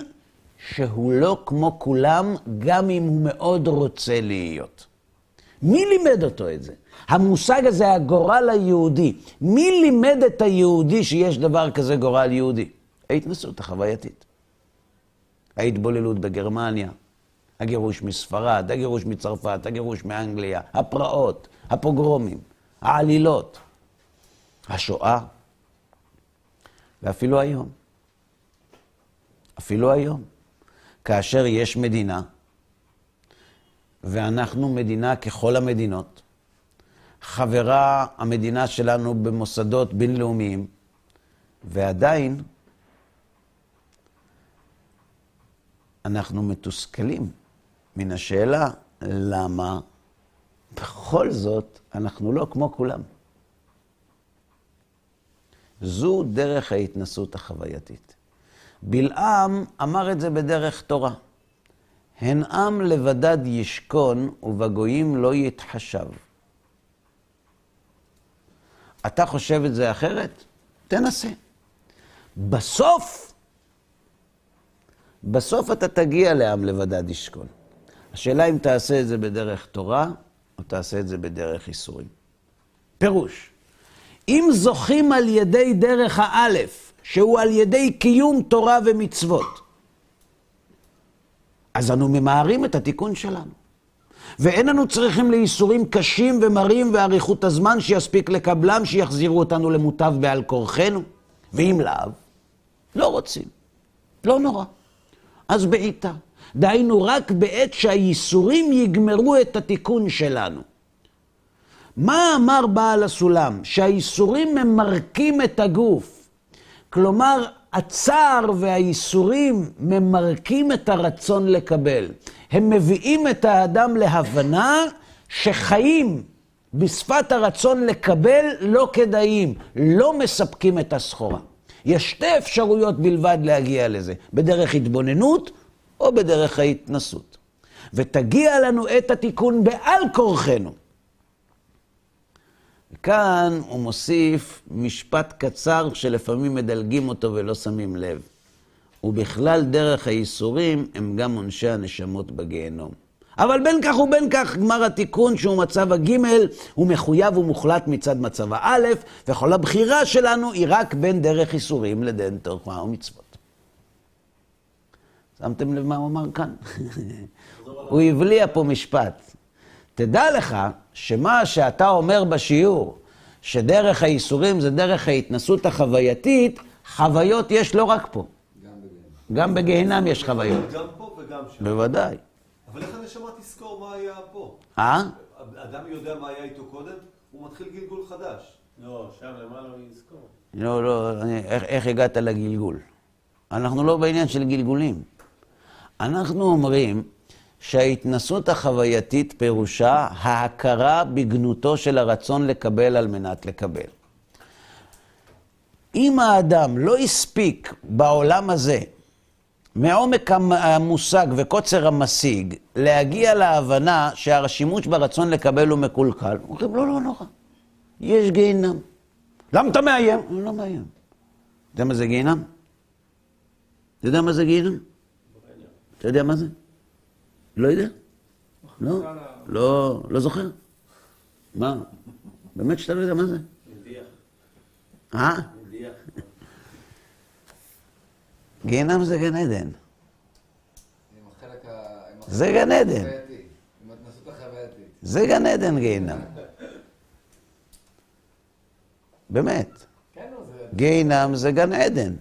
שהוא 0.70 1.14
לא 1.14 1.44
כמו 1.46 1.80
כולם, 1.80 2.36
גם 2.60 2.90
אם 2.90 3.04
הוא 3.04 3.22
מאוד 3.22 3.68
רוצה 3.68 4.22
להיות. 4.22 4.86
מי 5.62 5.86
לימד 5.86 6.24
אותו 6.24 6.50
את 6.50 6.64
זה? 6.64 6.74
המושג 7.08 7.66
הזה, 7.66 7.94
הגורל 7.94 8.50
היהודי. 8.50 9.14
מי 9.42 9.72
לימד 9.82 10.18
את 10.28 10.42
היהודי 10.42 11.04
שיש 11.04 11.38
דבר 11.38 11.72
כזה 11.72 11.96
גורל 11.96 12.32
יהודי? 12.32 12.70
ההתנסות 13.10 13.60
החווייתית. 13.60 14.26
ההתבוללות 15.58 16.20
בגרמניה, 16.20 16.90
הגירוש 17.60 18.02
מספרד, 18.02 18.72
הגירוש 18.72 19.06
מצרפת, 19.06 19.66
הגירוש 19.66 20.06
מאנגליה, 20.06 20.62
הפרעות, 20.74 21.48
הפוגרומים, 21.70 22.40
העלילות, 22.82 23.58
השואה, 24.68 25.20
ואפילו 27.04 27.40
היום. 27.40 27.70
אפילו 29.60 29.92
היום. 29.92 30.24
כאשר 31.06 31.46
יש 31.46 31.78
מדינה, 31.78 32.22
ואנחנו 34.04 34.74
מדינה 34.74 35.16
ככל 35.16 35.56
המדינות, 35.56 36.15
חברה 37.26 38.06
המדינה 38.18 38.68
שלנו 38.68 39.24
במוסדות 39.24 39.94
בינלאומיים, 39.94 40.68
ועדיין 41.64 42.44
אנחנו 46.06 46.44
מתוסכלים 46.44 47.32
מן 47.96 48.12
השאלה 48.12 48.70
למה 49.02 49.80
ובכל 50.72 51.32
זאת, 51.32 51.80
אנחנו 51.96 52.32
לא 52.32 52.48
כמו 52.52 52.72
כולם. 52.72 53.02
זו 55.82 56.24
דרך 56.24 56.72
ההתנסות 56.72 57.36
החווייתית. 57.36 58.16
בלעם 58.82 59.66
אמר 59.84 60.12
את 60.12 60.22
זה 60.22 60.30
בדרך 60.30 60.82
תורה. 60.82 61.14
הן 62.20 62.44
עם 62.44 62.82
לבדד 62.82 63.38
ישכון 63.46 64.34
ובגויים 64.44 65.16
לא 65.16 65.36
יתחשב. 65.36 66.08
אתה 69.08 69.26
חושב 69.26 69.62
את 69.66 69.76
זה 69.76 69.92
אחרת? 69.92 70.44
תנסה. 70.88 71.30
בסוף, 72.38 73.34
בסוף 75.24 75.72
אתה 75.72 75.88
תגיע 75.88 76.34
לעם 76.34 76.66
לבדד 76.66 77.10
ישכון. 77.10 77.48
השאלה 78.14 78.46
אם 78.46 78.58
תעשה 78.58 79.02
את 79.02 79.08
זה 79.08 79.18
בדרך 79.18 79.66
תורה, 79.66 80.08
או 80.58 80.64
תעשה 80.64 81.00
את 81.00 81.08
זה 81.08 81.18
בדרך 81.18 81.68
ייסורים. 81.68 82.08
פירוש, 82.98 83.50
אם 84.28 84.50
זוכים 84.52 85.12
על 85.12 85.30
ידי 85.30 85.74
דרך 85.74 86.20
האלף, 86.20 86.94
שהוא 87.04 87.40
על 87.40 87.52
ידי 87.52 87.94
קיום 87.94 88.42
תורה 88.42 88.80
ומצוות, 88.86 89.62
אז 91.74 91.92
אנו 91.92 92.10
ממהרים 92.10 92.66
את 92.66 92.76
התיקון 92.76 93.16
שלנו. 93.16 93.65
ואין 94.40 94.70
אנו 94.70 94.88
צריכים 94.88 95.32
לייסורים 95.32 95.86
קשים 95.86 96.40
ומרים 96.42 96.92
ואריכות 96.94 97.44
הזמן 97.44 97.80
שיספיק 97.80 98.30
לקבלם, 98.30 98.86
שיחזירו 98.86 99.40
אותנו 99.40 99.70
למוטב 99.70 100.14
בעל 100.20 100.44
כורחנו. 100.44 101.02
ואם 101.54 101.82
לאו, 101.82 102.12
לא 102.96 103.08
רוצים. 103.08 103.44
לא 104.24 104.40
נורא. 104.40 104.64
אז 105.48 105.66
בעיטה. 105.66 106.12
דהיינו, 106.56 107.04
רק 107.04 107.32
בעת 107.32 107.74
שהייסורים 107.74 108.72
יגמרו 108.72 109.36
את 109.42 109.56
התיקון 109.56 110.10
שלנו. 110.10 110.62
מה 111.98 112.34
אמר 112.36 112.68
בעל 112.68 113.04
הסולם? 113.04 113.60
שהייסורים 113.64 114.56
ממרקים 114.56 115.42
את 115.42 115.60
הגוף. 115.60 116.30
כלומר, 116.90 117.46
הצער 117.74 118.46
והייסורים 118.56 119.70
ממרקים 119.80 120.72
את 120.72 120.90
הרצון 120.90 121.48
לקבל. 121.48 122.06
הם 122.56 122.70
מביאים 122.70 123.28
את 123.28 123.46
האדם 123.46 123.96
להבנה 123.98 124.84
שחיים 125.30 126.24
בשפת 126.74 127.32
הרצון 127.32 127.86
לקבל 127.86 128.46
לא 128.62 128.90
כדאיים, 128.94 129.54
לא 129.76 130.20
מספקים 130.20 130.80
את 130.80 130.94
הסחורה. 130.94 131.40
יש 131.86 132.12
שתי 132.12 132.38
אפשרויות 132.38 133.02
בלבד 133.02 133.38
להגיע 133.42 133.88
לזה, 133.88 134.14
בדרך 134.34 134.76
התבוננות 134.76 135.52
או 136.00 136.16
בדרך 136.16 136.60
ההתנסות. 136.60 137.38
ותגיע 137.94 138.60
לנו 138.60 138.88
את 138.98 139.12
התיקון 139.12 139.64
בעל 139.64 140.04
כורחנו. 140.14 140.74
וכאן 142.92 143.60
הוא 143.68 143.80
מוסיף 143.80 144.62
משפט 144.72 145.34
קצר 145.38 145.94
שלפעמים 145.94 146.56
מדלגים 146.56 147.10
אותו 147.10 147.34
ולא 147.34 147.56
שמים 147.56 147.96
לב. 147.96 148.22
ובכלל 149.06 149.62
דרך 149.62 150.08
הייסורים 150.08 150.88
הם 150.96 151.16
גם 151.16 151.36
עונשי 151.36 151.70
הנשמות 151.70 152.32
בגיהנום. 152.32 152.92
אבל 153.38 153.64
בין 153.64 153.80
כך 153.84 154.00
ובין 154.00 154.30
כך, 154.30 154.58
גמר 154.58 154.84
התיקון, 154.84 155.38
שהוא 155.38 155.58
מצב 155.58 155.94
הגימל, 155.94 156.48
הוא 156.74 156.88
מחויב 156.88 157.38
ומוחלט 157.38 157.88
מצד 157.88 158.22
מצב 158.22 158.54
האלף, 158.54 159.04
וכל 159.28 159.54
הבחירה 159.54 160.06
שלנו 160.06 160.52
היא 160.52 160.66
רק 160.70 160.94
בין 160.94 161.22
דרך 161.22 161.54
ייסורים 161.54 162.04
לדין 162.04 162.38
תורה 162.38 162.84
ומצוות. 162.84 163.38
שמתם 165.40 165.74
לב 165.74 165.86
מה 165.86 165.96
הוא 165.96 166.08
אמר 166.08 166.32
כאן? 166.34 166.54
הוא 167.90 168.02
הבליע 168.02 168.48
פה 168.54 168.64
משפט. 168.64 169.32
תדע 169.96 170.38
לך 170.38 170.58
שמה 170.94 171.46
שאתה 171.46 171.90
אומר 171.90 172.24
בשיעור, 172.24 172.98
שדרך 173.42 174.04
הייסורים 174.04 174.62
זה 174.62 174.70
דרך 174.70 175.08
ההתנסות 175.08 175.66
החווייתית, 175.66 176.60
חוויות 176.96 177.52
יש 177.52 177.76
לא 177.76 177.84
רק 177.84 178.08
פה. 178.12 178.26
גם 179.34 179.54
בגיהנם 179.54 180.08
יש 180.08 180.24
חוויות. 180.24 180.72
גם 180.72 180.86
פה 180.98 181.16
וגם 181.18 181.44
שם. 181.58 181.64
בוודאי. 181.64 182.18
אבל 182.72 182.82
איך 182.82 182.96
הנשמה 182.96 183.30
תזכור 183.40 183.80
מה 183.80 183.94
היה 183.94 184.16
פה? 184.32 184.58
אה? 184.80 185.04
אדם 185.56 185.84
יודע 185.88 186.16
מה 186.16 186.30
היה 186.30 186.44
איתו 186.44 186.66
קודם, 186.66 186.96
הוא 187.32 187.48
מתחיל 187.48 187.68
גלגול 187.74 188.06
חדש. 188.10 188.58
לא, 188.84 189.10
שם 189.20 189.26
למעלה 189.44 189.70
הוא 189.70 189.80
יזכור. 189.92 190.28
לא, 190.54 190.84
לא, 190.84 191.22
אני, 191.22 191.40
איך, 191.40 191.64
איך 191.64 191.88
הגעת 191.88 192.18
לגלגול? 192.18 192.80
אנחנו 193.52 193.84
לא 193.84 193.98
בעניין 193.98 194.28
של 194.28 194.44
גלגולים. 194.44 195.04
אנחנו 196.00 196.44
אומרים 196.44 197.04
שההתנסות 197.60 198.50
החווייתית 198.50 199.34
פירושה 199.38 200.08
ההכרה 200.12 201.04
בגנותו 201.04 201.78
של 201.78 201.98
הרצון 201.98 202.48
לקבל 202.48 202.98
על 202.98 203.08
מנת 203.08 203.46
לקבל. 203.46 203.90
אם 205.96 206.20
האדם 206.20 206.78
לא 206.78 206.98
הספיק 206.98 207.74
בעולם 207.84 208.50
הזה, 208.50 208.80
מעומק 209.76 210.32
המ- 210.32 210.52
המושג 210.52 211.28
וקוצר 211.38 211.88
המשיג, 211.88 212.56
להגיע 212.76 213.34
להבנה 213.36 214.12
שהשימוש 214.16 214.88
ברצון 214.88 215.30
לקבל 215.30 215.68
הוא 215.70 215.80
מקולקל, 215.80 216.38
אומרים, 216.50 216.76
לא, 216.76 216.88
לא 216.88 217.02
נורא, 217.02 217.26
יש 218.02 218.32
גיהינם. 218.32 218.78
למה 219.54 219.70
אתה 219.70 219.82
מאיים? 219.82 220.20
אני 220.30 220.42
לא 220.44 220.54
מאיים. 220.54 220.86
אתה 221.74 221.82
יודע 221.82 221.86
מה 221.86 221.94
זה 221.94 222.06
גיהינם? 222.08 222.44
אתה 224.00 224.08
יודע 224.08 224.22
מה 224.22 224.34
זה 224.34 224.46
גיהינם? 224.46 224.78
אתה 225.98 226.08
יודע 226.08 226.24
מה 226.24 226.36
זה? 226.36 226.46
לא 227.58 227.68
יודע? 227.68 227.88
לא? 228.82 229.00
לא, 229.48 230.04
לא 230.10 230.20
זוכר? 230.20 230.50
מה? 231.56 231.76
באמת 232.56 232.80
שאתה 232.80 232.94
לא 232.94 233.02
יודע 233.02 233.14
מה 233.14 233.26
זה? 233.26 233.38
מדיח, 233.82 234.04
אה? 235.16 235.36
מדיח. 238.66 238.70
גיהינם 238.70 239.04
זה 239.04 239.18
גן 239.18 239.36
עדן. 239.36 239.70
זה 242.28 242.52
גן 242.52 242.72
עדן. 242.72 243.06
זה 245.02 245.26
גן 245.28 245.46
עדן 245.46 245.80
גיהינם. 245.80 246.20
באמת. 249.30 249.70
כן, 250.14 250.30
נו, 250.32 250.46
זה... 250.46 250.68
גיהינם 250.76 251.36
זה 251.36 251.52
גן 251.52 251.74
עדן. 251.74 252.16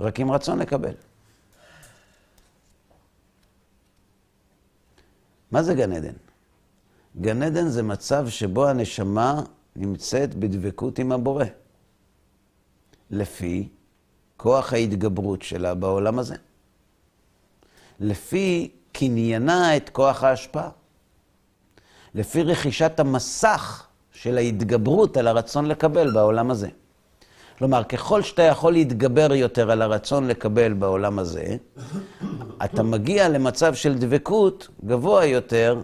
רק 0.00 0.20
עם 0.20 0.30
רצון 0.30 0.58
לקבל. 0.58 0.94
מה 5.50 5.62
זה 5.62 5.74
גן 5.74 5.92
עדן? 5.92 6.12
גן 7.20 7.42
עדן 7.42 7.68
זה 7.68 7.82
מצב 7.82 8.28
שבו 8.28 8.68
הנשמה 8.68 9.42
נמצאת 9.76 10.34
בדבקות 10.34 10.98
עם 10.98 11.12
הבורא. 11.12 11.44
לפי 13.10 13.68
כוח 14.36 14.72
ההתגברות 14.72 15.42
שלה 15.42 15.74
בעולם 15.74 16.18
הזה. 16.18 16.36
לפי 18.00 18.70
קניינה 18.92 19.76
את 19.76 19.88
כוח 19.88 20.24
ההשפעה. 20.24 20.68
לפי 22.14 22.42
רכישת 22.42 23.00
המסך 23.00 23.86
של 24.12 24.36
ההתגברות 24.36 25.16
על 25.16 25.26
הרצון 25.26 25.66
לקבל 25.66 26.10
בעולם 26.10 26.50
הזה. 26.50 26.68
כלומר, 27.58 27.84
ככל 27.84 28.22
שאתה 28.22 28.42
יכול 28.42 28.72
להתגבר 28.72 29.34
יותר 29.34 29.70
על 29.70 29.82
הרצון 29.82 30.28
לקבל 30.28 30.72
בעולם 30.72 31.18
הזה, 31.18 31.56
אתה 32.64 32.82
מגיע 32.82 33.28
למצב 33.28 33.74
של 33.74 33.98
דבקות 33.98 34.68
גבוה 34.84 35.24
יותר 35.24 35.80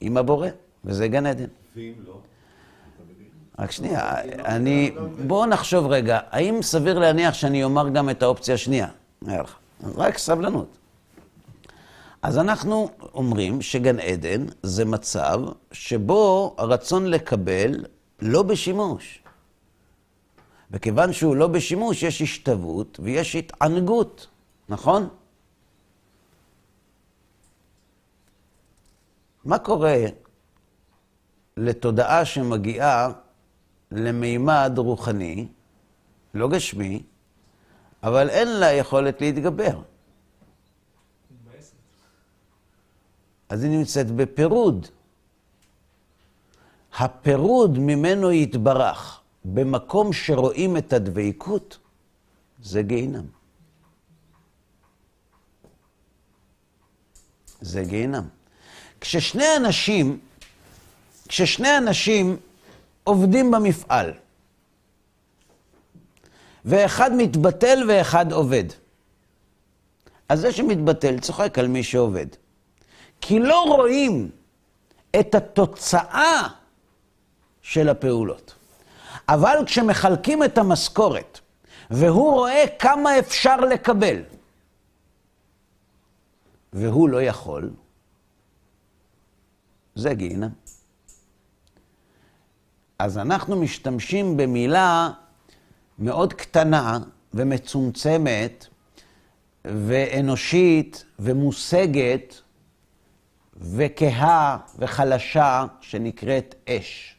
עם 0.00 0.16
הבורא, 0.16 0.48
וזה 0.84 1.08
גן 1.08 1.26
עדן. 1.26 1.46
ואם 1.76 1.92
לא? 2.06 2.18
רק 3.60 3.70
שנייה, 3.70 4.20
אני... 4.44 4.94
בואו 5.26 5.46
נחשוב 5.46 5.86
רגע, 5.86 6.20
האם 6.30 6.62
סביר 6.62 6.98
להניח 6.98 7.34
שאני 7.34 7.64
אומר 7.64 7.88
גם 7.88 8.10
את 8.10 8.22
האופציה 8.22 8.54
השנייה? 8.54 8.88
נראה 9.22 9.42
לך. 9.42 9.56
רק 9.96 10.18
סבלנות. 10.18 10.76
אז 12.22 12.38
אנחנו 12.38 12.88
אומרים 13.14 13.62
שגן 13.62 13.98
עדן 13.98 14.46
זה 14.62 14.84
מצב 14.84 15.40
שבו 15.72 16.54
הרצון 16.58 17.06
לקבל 17.06 17.84
לא 18.22 18.42
בשימוש. 18.42 19.22
וכיוון 20.70 21.12
שהוא 21.12 21.36
לא 21.36 21.46
בשימוש, 21.46 22.02
יש 22.02 22.22
השתוות 22.22 23.00
ויש 23.02 23.36
התענגות, 23.36 24.26
נכון? 24.68 25.08
מה 29.44 29.58
קורה 29.58 29.96
לתודעה 31.56 32.24
שמגיעה 32.24 33.10
למימד 33.92 34.72
רוחני, 34.76 35.48
לא 36.34 36.48
גשמי, 36.48 37.02
אבל 38.02 38.30
אין 38.30 38.48
לה 38.48 38.72
יכולת 38.72 39.20
להתגבר? 39.20 39.82
אז 43.48 43.62
היא 43.62 43.70
נמצאת 43.78 44.10
בפירוד. 44.10 44.86
הפירוד 46.98 47.78
ממנו 47.78 48.32
יתברך 48.32 49.20
במקום 49.44 50.12
שרואים 50.12 50.76
את 50.76 50.92
הדבקות, 50.92 51.78
זה 52.62 52.82
גיהינם. 52.82 53.26
זה 57.60 57.84
גיהינם. 57.84 58.28
כששני 59.00 59.56
אנשים, 59.56 60.20
כששני 61.28 61.78
אנשים 61.78 62.36
עובדים 63.10 63.50
במפעל, 63.50 64.12
ואחד 66.64 67.10
מתבטל 67.16 67.84
ואחד 67.88 68.32
עובד, 68.32 68.64
אז 70.28 70.40
זה 70.40 70.52
שמתבטל 70.52 71.18
צוחק 71.20 71.58
על 71.58 71.68
מי 71.68 71.82
שעובד. 71.82 72.26
כי 73.20 73.38
לא 73.38 73.62
רואים 73.62 74.30
את 75.20 75.34
התוצאה 75.34 76.48
של 77.62 77.88
הפעולות. 77.88 78.54
אבל 79.28 79.56
כשמחלקים 79.66 80.44
את 80.44 80.58
המשכורת, 80.58 81.40
והוא 81.90 82.32
רואה 82.32 82.64
כמה 82.78 83.18
אפשר 83.18 83.56
לקבל, 83.56 84.22
והוא 86.72 87.08
לא 87.08 87.22
יכול, 87.22 87.70
זה 89.94 90.14
גיהינם. 90.14 90.69
אז 93.00 93.18
אנחנו 93.18 93.56
משתמשים 93.56 94.36
במילה 94.36 95.10
מאוד 95.98 96.32
קטנה 96.32 96.98
ומצומצמת 97.34 98.66
ואנושית 99.64 101.04
ומושגת 101.18 102.34
וכהה 103.56 104.58
וחלשה 104.78 105.66
שנקראת 105.80 106.54
אש. 106.68 107.16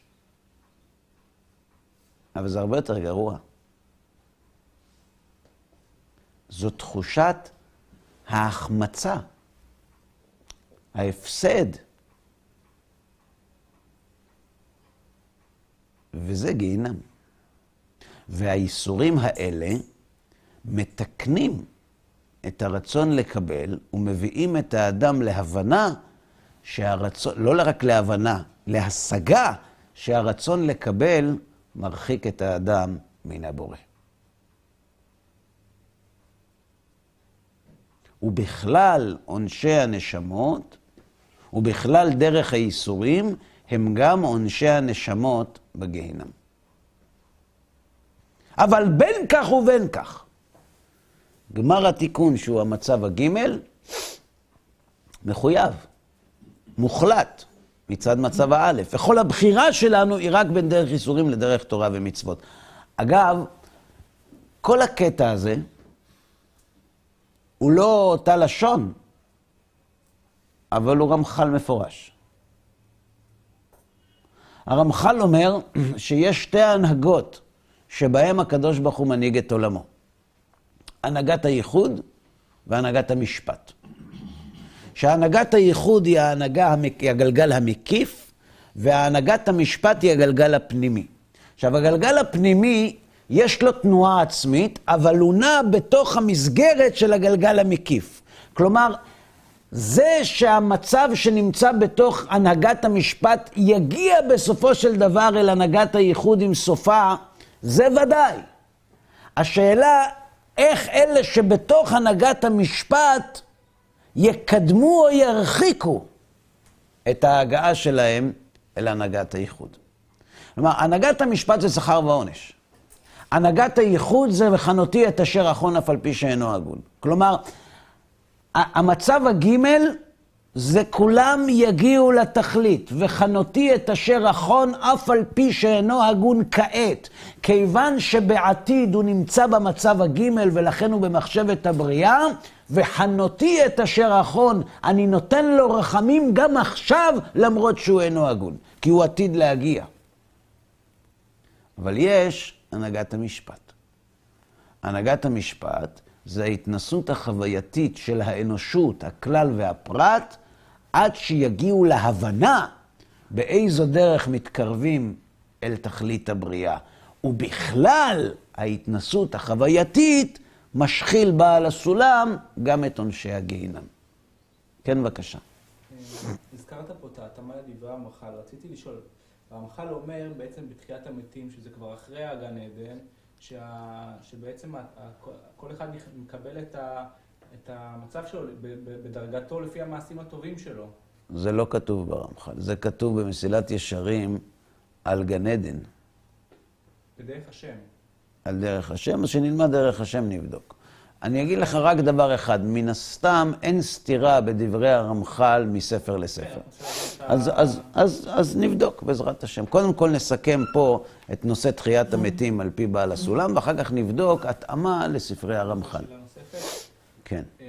אבל 2.36 2.48
זה 2.48 2.60
הרבה 2.60 2.76
יותר 2.76 2.98
גרוע. 2.98 3.38
זו 6.48 6.70
תחושת 6.70 7.36
ההחמצה, 8.28 9.16
ההפסד. 10.94 11.66
וזה 16.14 16.52
גיהינם. 16.52 16.94
והאיסורים 18.28 19.18
האלה 19.18 19.70
מתקנים 20.64 21.64
את 22.46 22.62
הרצון 22.62 23.12
לקבל 23.12 23.78
ומביאים 23.92 24.56
את 24.56 24.74
האדם 24.74 25.22
להבנה 25.22 25.94
שהרצון, 26.62 27.34
לא 27.36 27.62
רק 27.64 27.84
להבנה, 27.84 28.42
להשגה 28.66 29.52
שהרצון 29.94 30.66
לקבל 30.66 31.38
מרחיק 31.76 32.26
את 32.26 32.42
האדם 32.42 32.96
מן 33.24 33.44
הבורא. 33.44 33.76
ובכלל 38.22 39.16
עונשי 39.24 39.72
הנשמות, 39.72 40.76
ובכלל 41.52 42.10
דרך 42.10 42.52
הייסורים, 42.52 43.36
הם 43.72 43.94
גם 43.94 44.22
עונשי 44.22 44.68
הנשמות 44.68 45.58
בגיהינם. 45.74 46.30
אבל 48.58 48.88
בין 48.88 49.26
כך 49.28 49.52
ובין 49.52 49.88
כך, 49.88 50.24
גמר 51.52 51.86
התיקון, 51.86 52.36
שהוא 52.36 52.60
המצב 52.60 53.04
הגימל, 53.04 53.60
מחויב, 55.24 55.72
מוחלט, 56.78 57.44
מצד 57.88 58.18
מצב 58.18 58.52
האלף. 58.52 58.94
וכל 58.94 59.18
הבחירה 59.18 59.72
שלנו 59.72 60.16
היא 60.16 60.28
רק 60.32 60.46
בין 60.46 60.68
דרך 60.68 60.88
איסורים 60.90 61.30
לדרך 61.30 61.64
תורה 61.64 61.88
ומצוות. 61.92 62.42
אגב, 62.96 63.44
כל 64.60 64.82
הקטע 64.82 65.30
הזה 65.30 65.56
הוא 67.58 67.70
לא 67.70 68.04
אותה 68.04 68.36
לשון, 68.36 68.92
אבל 70.72 70.96
הוא 70.96 71.12
רמח"ל 71.12 71.50
מפורש. 71.50 72.11
הרמח"ל 74.66 75.20
אומר 75.20 75.58
שיש 75.96 76.42
שתי 76.42 76.62
הנהגות 76.62 77.40
שבהם 77.88 78.40
הקדוש 78.40 78.78
ברוך 78.78 78.96
הוא 78.96 79.06
מנהיג 79.06 79.38
את 79.38 79.52
עולמו. 79.52 79.84
הנהגת 81.04 81.44
הייחוד 81.44 82.00
והנהגת 82.66 83.10
המשפט. 83.10 83.72
שהנהגת 84.94 85.54
הייחוד 85.54 86.06
היא 86.06 86.20
ההנהגה, 86.20 86.74
הגלגל 87.00 87.52
המקיף, 87.52 88.32
והנהגת 88.76 89.48
המשפט 89.48 90.02
היא 90.02 90.10
הגלגל 90.10 90.54
הפנימי. 90.54 91.06
עכשיו, 91.54 91.76
הגלגל 91.76 92.18
הפנימי, 92.18 92.96
יש 93.30 93.62
לו 93.62 93.72
תנועה 93.72 94.22
עצמית, 94.22 94.78
אבל 94.88 95.18
הוא 95.18 95.34
נע 95.34 95.60
בתוך 95.70 96.16
המסגרת 96.16 96.96
של 96.96 97.12
הגלגל 97.12 97.58
המקיף. 97.58 98.22
כלומר, 98.54 98.94
זה 99.72 100.20
שהמצב 100.22 101.08
שנמצא 101.14 101.72
בתוך 101.72 102.26
הנהגת 102.30 102.84
המשפט 102.84 103.50
יגיע 103.56 104.16
בסופו 104.30 104.74
של 104.74 104.96
דבר 104.96 105.28
אל 105.36 105.48
הנהגת 105.48 105.94
הייחוד 105.94 106.42
עם 106.42 106.54
סופה, 106.54 107.14
זה 107.62 107.86
ודאי. 108.02 108.36
השאלה, 109.36 110.06
איך 110.58 110.88
אלה 110.88 111.24
שבתוך 111.24 111.92
הנהגת 111.92 112.44
המשפט 112.44 113.40
יקדמו 114.16 115.04
או 115.04 115.10
ירחיקו 115.10 116.04
את 117.10 117.24
ההגעה 117.24 117.74
שלהם 117.74 118.32
אל 118.78 118.88
הנהגת 118.88 119.34
הייחוד. 119.34 119.76
כלומר, 120.54 120.72
הנהגת 120.76 121.20
המשפט 121.20 121.60
זה 121.60 121.68
שכר 121.68 122.00
ועונש. 122.04 122.52
הנהגת 123.30 123.78
הייחוד 123.78 124.30
זה 124.30 124.52
וחנותי 124.52 125.08
את 125.08 125.20
אשר 125.20 125.50
אחון 125.50 125.76
אף 125.76 125.90
על 125.90 125.96
פי 125.96 126.14
שאינו 126.14 126.54
הגון. 126.54 126.78
כלומר, 127.00 127.36
המצב 128.54 129.20
הגימל 129.26 129.82
זה 130.54 130.82
כולם 130.90 131.46
יגיעו 131.48 132.12
לתכלית, 132.12 132.90
וחנותי 132.98 133.74
את 133.74 133.90
אשר 133.90 134.24
אחון 134.30 134.74
אף 134.74 135.10
על 135.10 135.24
פי 135.34 135.52
שאינו 135.52 136.04
הגון 136.04 136.42
כעת. 136.50 137.08
כיוון 137.42 138.00
שבעתיד 138.00 138.94
הוא 138.94 139.04
נמצא 139.04 139.46
במצב 139.46 140.02
הגימל 140.02 140.48
ולכן 140.52 140.92
הוא 140.92 141.00
במחשבת 141.00 141.66
הבריאה, 141.66 142.20
וחנותי 142.70 143.66
את 143.66 143.80
אשר 143.80 144.18
אחון, 144.20 144.62
אני 144.84 145.06
נותן 145.06 145.46
לו 145.46 145.70
רחמים 145.70 146.30
גם 146.34 146.56
עכשיו, 146.56 147.14
למרות 147.34 147.78
שהוא 147.78 148.00
אינו 148.00 148.28
הגון, 148.28 148.56
כי 148.82 148.90
הוא 148.90 149.04
עתיד 149.04 149.36
להגיע. 149.36 149.84
אבל 151.78 151.94
יש 151.98 152.54
הנהגת 152.72 153.14
המשפט. 153.14 153.72
הנהגת 154.82 155.24
המשפט 155.24 156.00
זה 156.24 156.44
ההתנסות 156.44 157.10
החווייתית 157.10 157.96
של 157.96 158.20
האנושות, 158.20 159.04
הכלל 159.04 159.52
והפרט, 159.56 160.36
עד 160.92 161.16
שיגיעו 161.16 161.84
להבנה 161.84 162.68
באיזו 163.30 163.86
דרך 163.86 164.28
מתקרבים 164.28 165.16
אל 165.62 165.76
תכלית 165.76 166.28
הבריאה. 166.28 166.78
ובכלל, 167.24 168.34
ההתנסות 168.54 169.34
החווייתית 169.34 170.38
משחיל 170.74 171.30
בעל 171.30 171.66
הסולם 171.66 172.36
גם 172.62 172.84
את 172.84 172.98
עונשי 172.98 173.32
הגיהינם. 173.32 173.84
כן, 174.84 175.02
בבקשה. 175.02 175.38
הזכרת 176.54 176.90
פה 177.00 177.08
את 177.12 177.18
ההתאמה 177.18 177.54
לדברי 177.56 177.92
המח"ל, 177.92 178.30
רציתי 178.38 178.68
לשאול, 178.68 179.00
המח"ל 179.50 179.88
אומר 179.88 180.32
בעצם 180.36 180.62
בתחיית 180.68 181.06
המתים, 181.06 181.50
שזה 181.50 181.70
כבר 181.70 181.94
אחרי 181.94 182.24
הגן 182.24 182.58
עדן, 182.58 182.96
שה... 183.42 184.12
שבעצם 184.22 184.74
כל 185.56 185.72
אחד 185.72 185.88
מקבל 186.16 186.58
את, 186.58 186.74
ה... 186.74 187.04
את 187.54 187.70
המצב 187.70 188.26
שלו 188.26 188.42
בדרגתו 188.84 189.60
לפי 189.60 189.82
המעשים 189.82 190.18
הטובים 190.18 190.58
שלו. 190.58 190.90
זה 191.34 191.52
לא 191.52 191.66
כתוב 191.70 192.10
ברמח"ל, 192.10 192.60
זה 192.60 192.76
כתוב 192.76 193.20
במסילת 193.20 193.70
ישרים 193.70 194.38
על 195.04 195.24
גן 195.24 195.46
עדן. 195.46 195.78
בדרך 197.18 197.48
השם. 197.48 197.76
על 198.44 198.60
דרך 198.60 198.90
השם, 198.90 199.22
אז 199.22 199.28
שנלמד 199.28 199.70
דרך 199.70 200.00
השם 200.00 200.28
נבדוק. 200.28 200.74
אני 201.22 201.42
אגיד 201.42 201.58
לך 201.58 201.74
רק 201.74 201.96
דבר 201.96 202.34
אחד, 202.34 202.60
מן 202.64 202.88
הסתם 202.88 203.52
אין 203.62 203.82
סתירה 203.82 204.40
בדברי 204.40 204.90
הרמח"ל 204.90 205.66
מספר 205.68 206.16
לספר. 206.16 206.60
אז, 207.20 207.50
אז, 207.54 207.80
אז, 207.94 208.28
אז 208.32 208.56
נבדוק 208.56 209.02
בעזרת 209.02 209.44
השם. 209.44 209.66
קודם 209.66 209.92
כל 209.92 210.10
נסכם 210.10 210.64
פה 210.72 211.04
את 211.32 211.44
נושא 211.44 211.70
תחיית 211.70 212.14
המתים 212.14 212.60
על 212.60 212.70
פי 212.74 212.86
בעל 212.86 213.12
הסולם, 213.12 213.56
ואחר 213.56 213.76
כך 213.76 213.92
נבדוק 213.92 214.46
התאמה 214.46 215.08
לספרי 215.08 215.56
הרמח"ל. 215.56 216.04
כן. 217.24 217.42
אמ, 217.60 217.66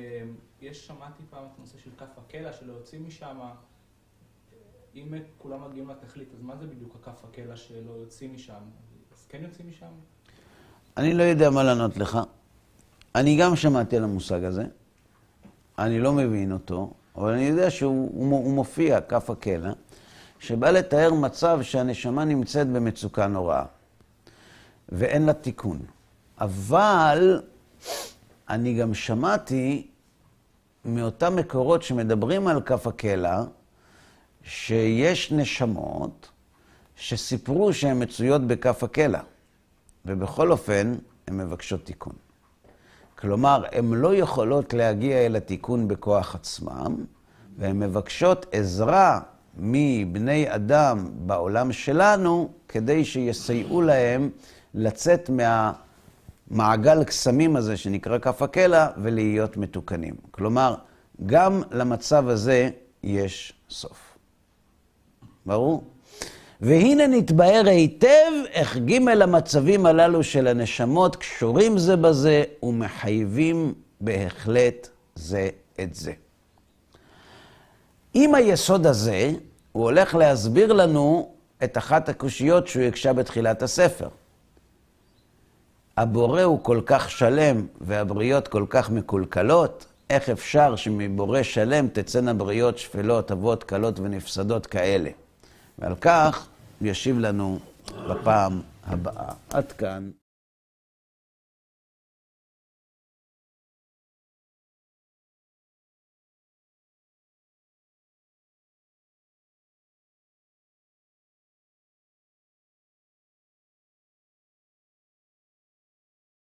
יש, 0.61 0.87
שמעתי 0.87 1.23
פעם 1.29 1.43
את 1.43 1.57
הנושא 1.57 1.77
של 1.83 1.89
כף 1.97 2.17
הקלע, 2.17 2.53
שלא 2.53 2.73
יוצאים 2.73 3.07
משם. 3.07 3.37
אם 4.95 5.13
כולם 5.37 5.69
מגיעים 5.69 5.89
לתכלית, 5.89 6.29
אז 6.37 6.41
מה 6.41 6.55
זה 6.55 6.67
בדיוק 6.67 6.95
הכף 7.01 7.23
הקלע 7.23 7.55
שלא 7.55 7.91
יוצאים 8.01 8.35
משם? 8.35 8.53
אז 9.13 9.25
כן 9.29 9.43
יוצאים 9.43 9.67
משם? 9.69 9.85
אני 10.97 11.13
לא 11.13 11.23
יודע 11.23 11.49
מה 11.49 11.63
לענות 11.63 11.97
לך. 11.97 12.19
אני 13.15 13.37
גם 13.37 13.55
שמעתי 13.55 13.97
על 13.97 14.03
המושג 14.03 14.43
הזה, 14.43 14.63
אני 15.79 15.99
לא 15.99 16.13
מבין 16.13 16.51
אותו, 16.51 16.93
אבל 17.15 17.33
אני 17.33 17.43
יודע 17.43 17.69
שהוא 17.69 18.53
מופיע, 18.53 19.01
כף 19.01 19.29
הקלע, 19.29 19.71
שבא 20.39 20.71
לתאר 20.71 21.13
מצב 21.13 21.59
שהנשמה 21.61 22.25
נמצאת 22.25 22.67
במצוקה 22.67 23.27
נוראה, 23.27 23.65
ואין 24.89 25.25
לה 25.25 25.33
תיקון. 25.33 25.79
אבל 26.41 27.41
אני 28.49 28.73
גם 28.73 28.93
שמעתי 28.93 29.87
מאותם 30.85 31.35
מקורות 31.35 31.83
שמדברים 31.83 32.47
על 32.47 32.61
כף 32.61 32.87
הקלע, 32.87 33.43
שיש 34.43 35.31
נשמות 35.31 36.29
שסיפרו 36.95 37.73
שהן 37.73 38.03
מצויות 38.03 38.41
בכף 38.41 38.83
הקלע, 38.83 39.19
ובכל 40.05 40.51
אופן 40.51 40.95
הן 41.27 41.37
מבקשות 41.37 41.85
תיקון. 41.85 42.22
כלומר, 43.23 43.63
הן 43.71 43.93
לא 43.93 44.15
יכולות 44.15 44.73
להגיע 44.73 45.17
אל 45.17 45.35
התיקון 45.35 45.87
בכוח 45.87 46.35
עצמם, 46.35 46.95
והן 47.57 47.79
מבקשות 47.79 48.45
עזרה 48.51 49.19
מבני 49.57 50.55
אדם 50.55 51.09
בעולם 51.13 51.71
שלנו, 51.71 52.49
כדי 52.67 53.05
שיסייעו 53.05 53.81
להם 53.81 54.29
לצאת 54.73 55.29
מהמעגל 56.49 57.03
קסמים 57.03 57.55
הזה 57.55 57.77
שנקרא 57.77 58.17
כף 58.17 58.41
הקלע 58.41 58.87
ולהיות 58.97 59.57
מתוקנים. 59.57 60.15
כלומר, 60.31 60.75
גם 61.25 61.61
למצב 61.71 62.27
הזה 62.27 62.69
יש 63.03 63.53
סוף. 63.69 64.17
ברור? 65.45 65.83
והנה 66.63 67.07
נתבהר 67.07 67.63
היטב 67.65 68.31
איך 68.51 68.77
ג' 68.77 69.09
המצבים 69.21 69.85
הללו 69.85 70.23
של 70.23 70.47
הנשמות 70.47 71.15
קשורים 71.15 71.77
זה 71.77 71.95
בזה 71.95 72.43
ומחייבים 72.63 73.73
בהחלט 74.01 74.87
זה 75.15 75.49
את 75.83 75.95
זה. 75.95 76.11
עם 78.13 78.35
היסוד 78.35 78.87
הזה, 78.87 79.31
הוא 79.71 79.83
הולך 79.83 80.15
להסביר 80.15 80.73
לנו 80.73 81.31
את 81.63 81.77
אחת 81.77 82.09
הקושיות 82.09 82.67
שהוא 82.67 82.83
הקשה 82.83 83.13
בתחילת 83.13 83.61
הספר. 83.61 84.07
הבורא 85.97 86.41
הוא 86.41 86.63
כל 86.63 86.81
כך 86.85 87.11
שלם 87.11 87.65
והבריות 87.81 88.47
כל 88.47 88.65
כך 88.69 88.89
מקולקלות, 88.89 89.85
איך 90.09 90.29
אפשר 90.29 90.75
שמבורא 90.75 91.43
שלם 91.43 91.87
תצאנה 91.87 92.33
בריות 92.33 92.77
שפלות, 92.77 93.31
אבות, 93.31 93.63
קלות 93.63 93.99
ונפסדות 93.99 94.65
כאלה? 94.65 95.09
ועל 95.79 95.95
כך 95.95 96.47
ישיב 96.81 97.19
לנו 97.19 97.59
בפעם 98.09 98.61
הבאה. 98.83 99.33
עד 99.49 99.71
כאן. 99.71 100.11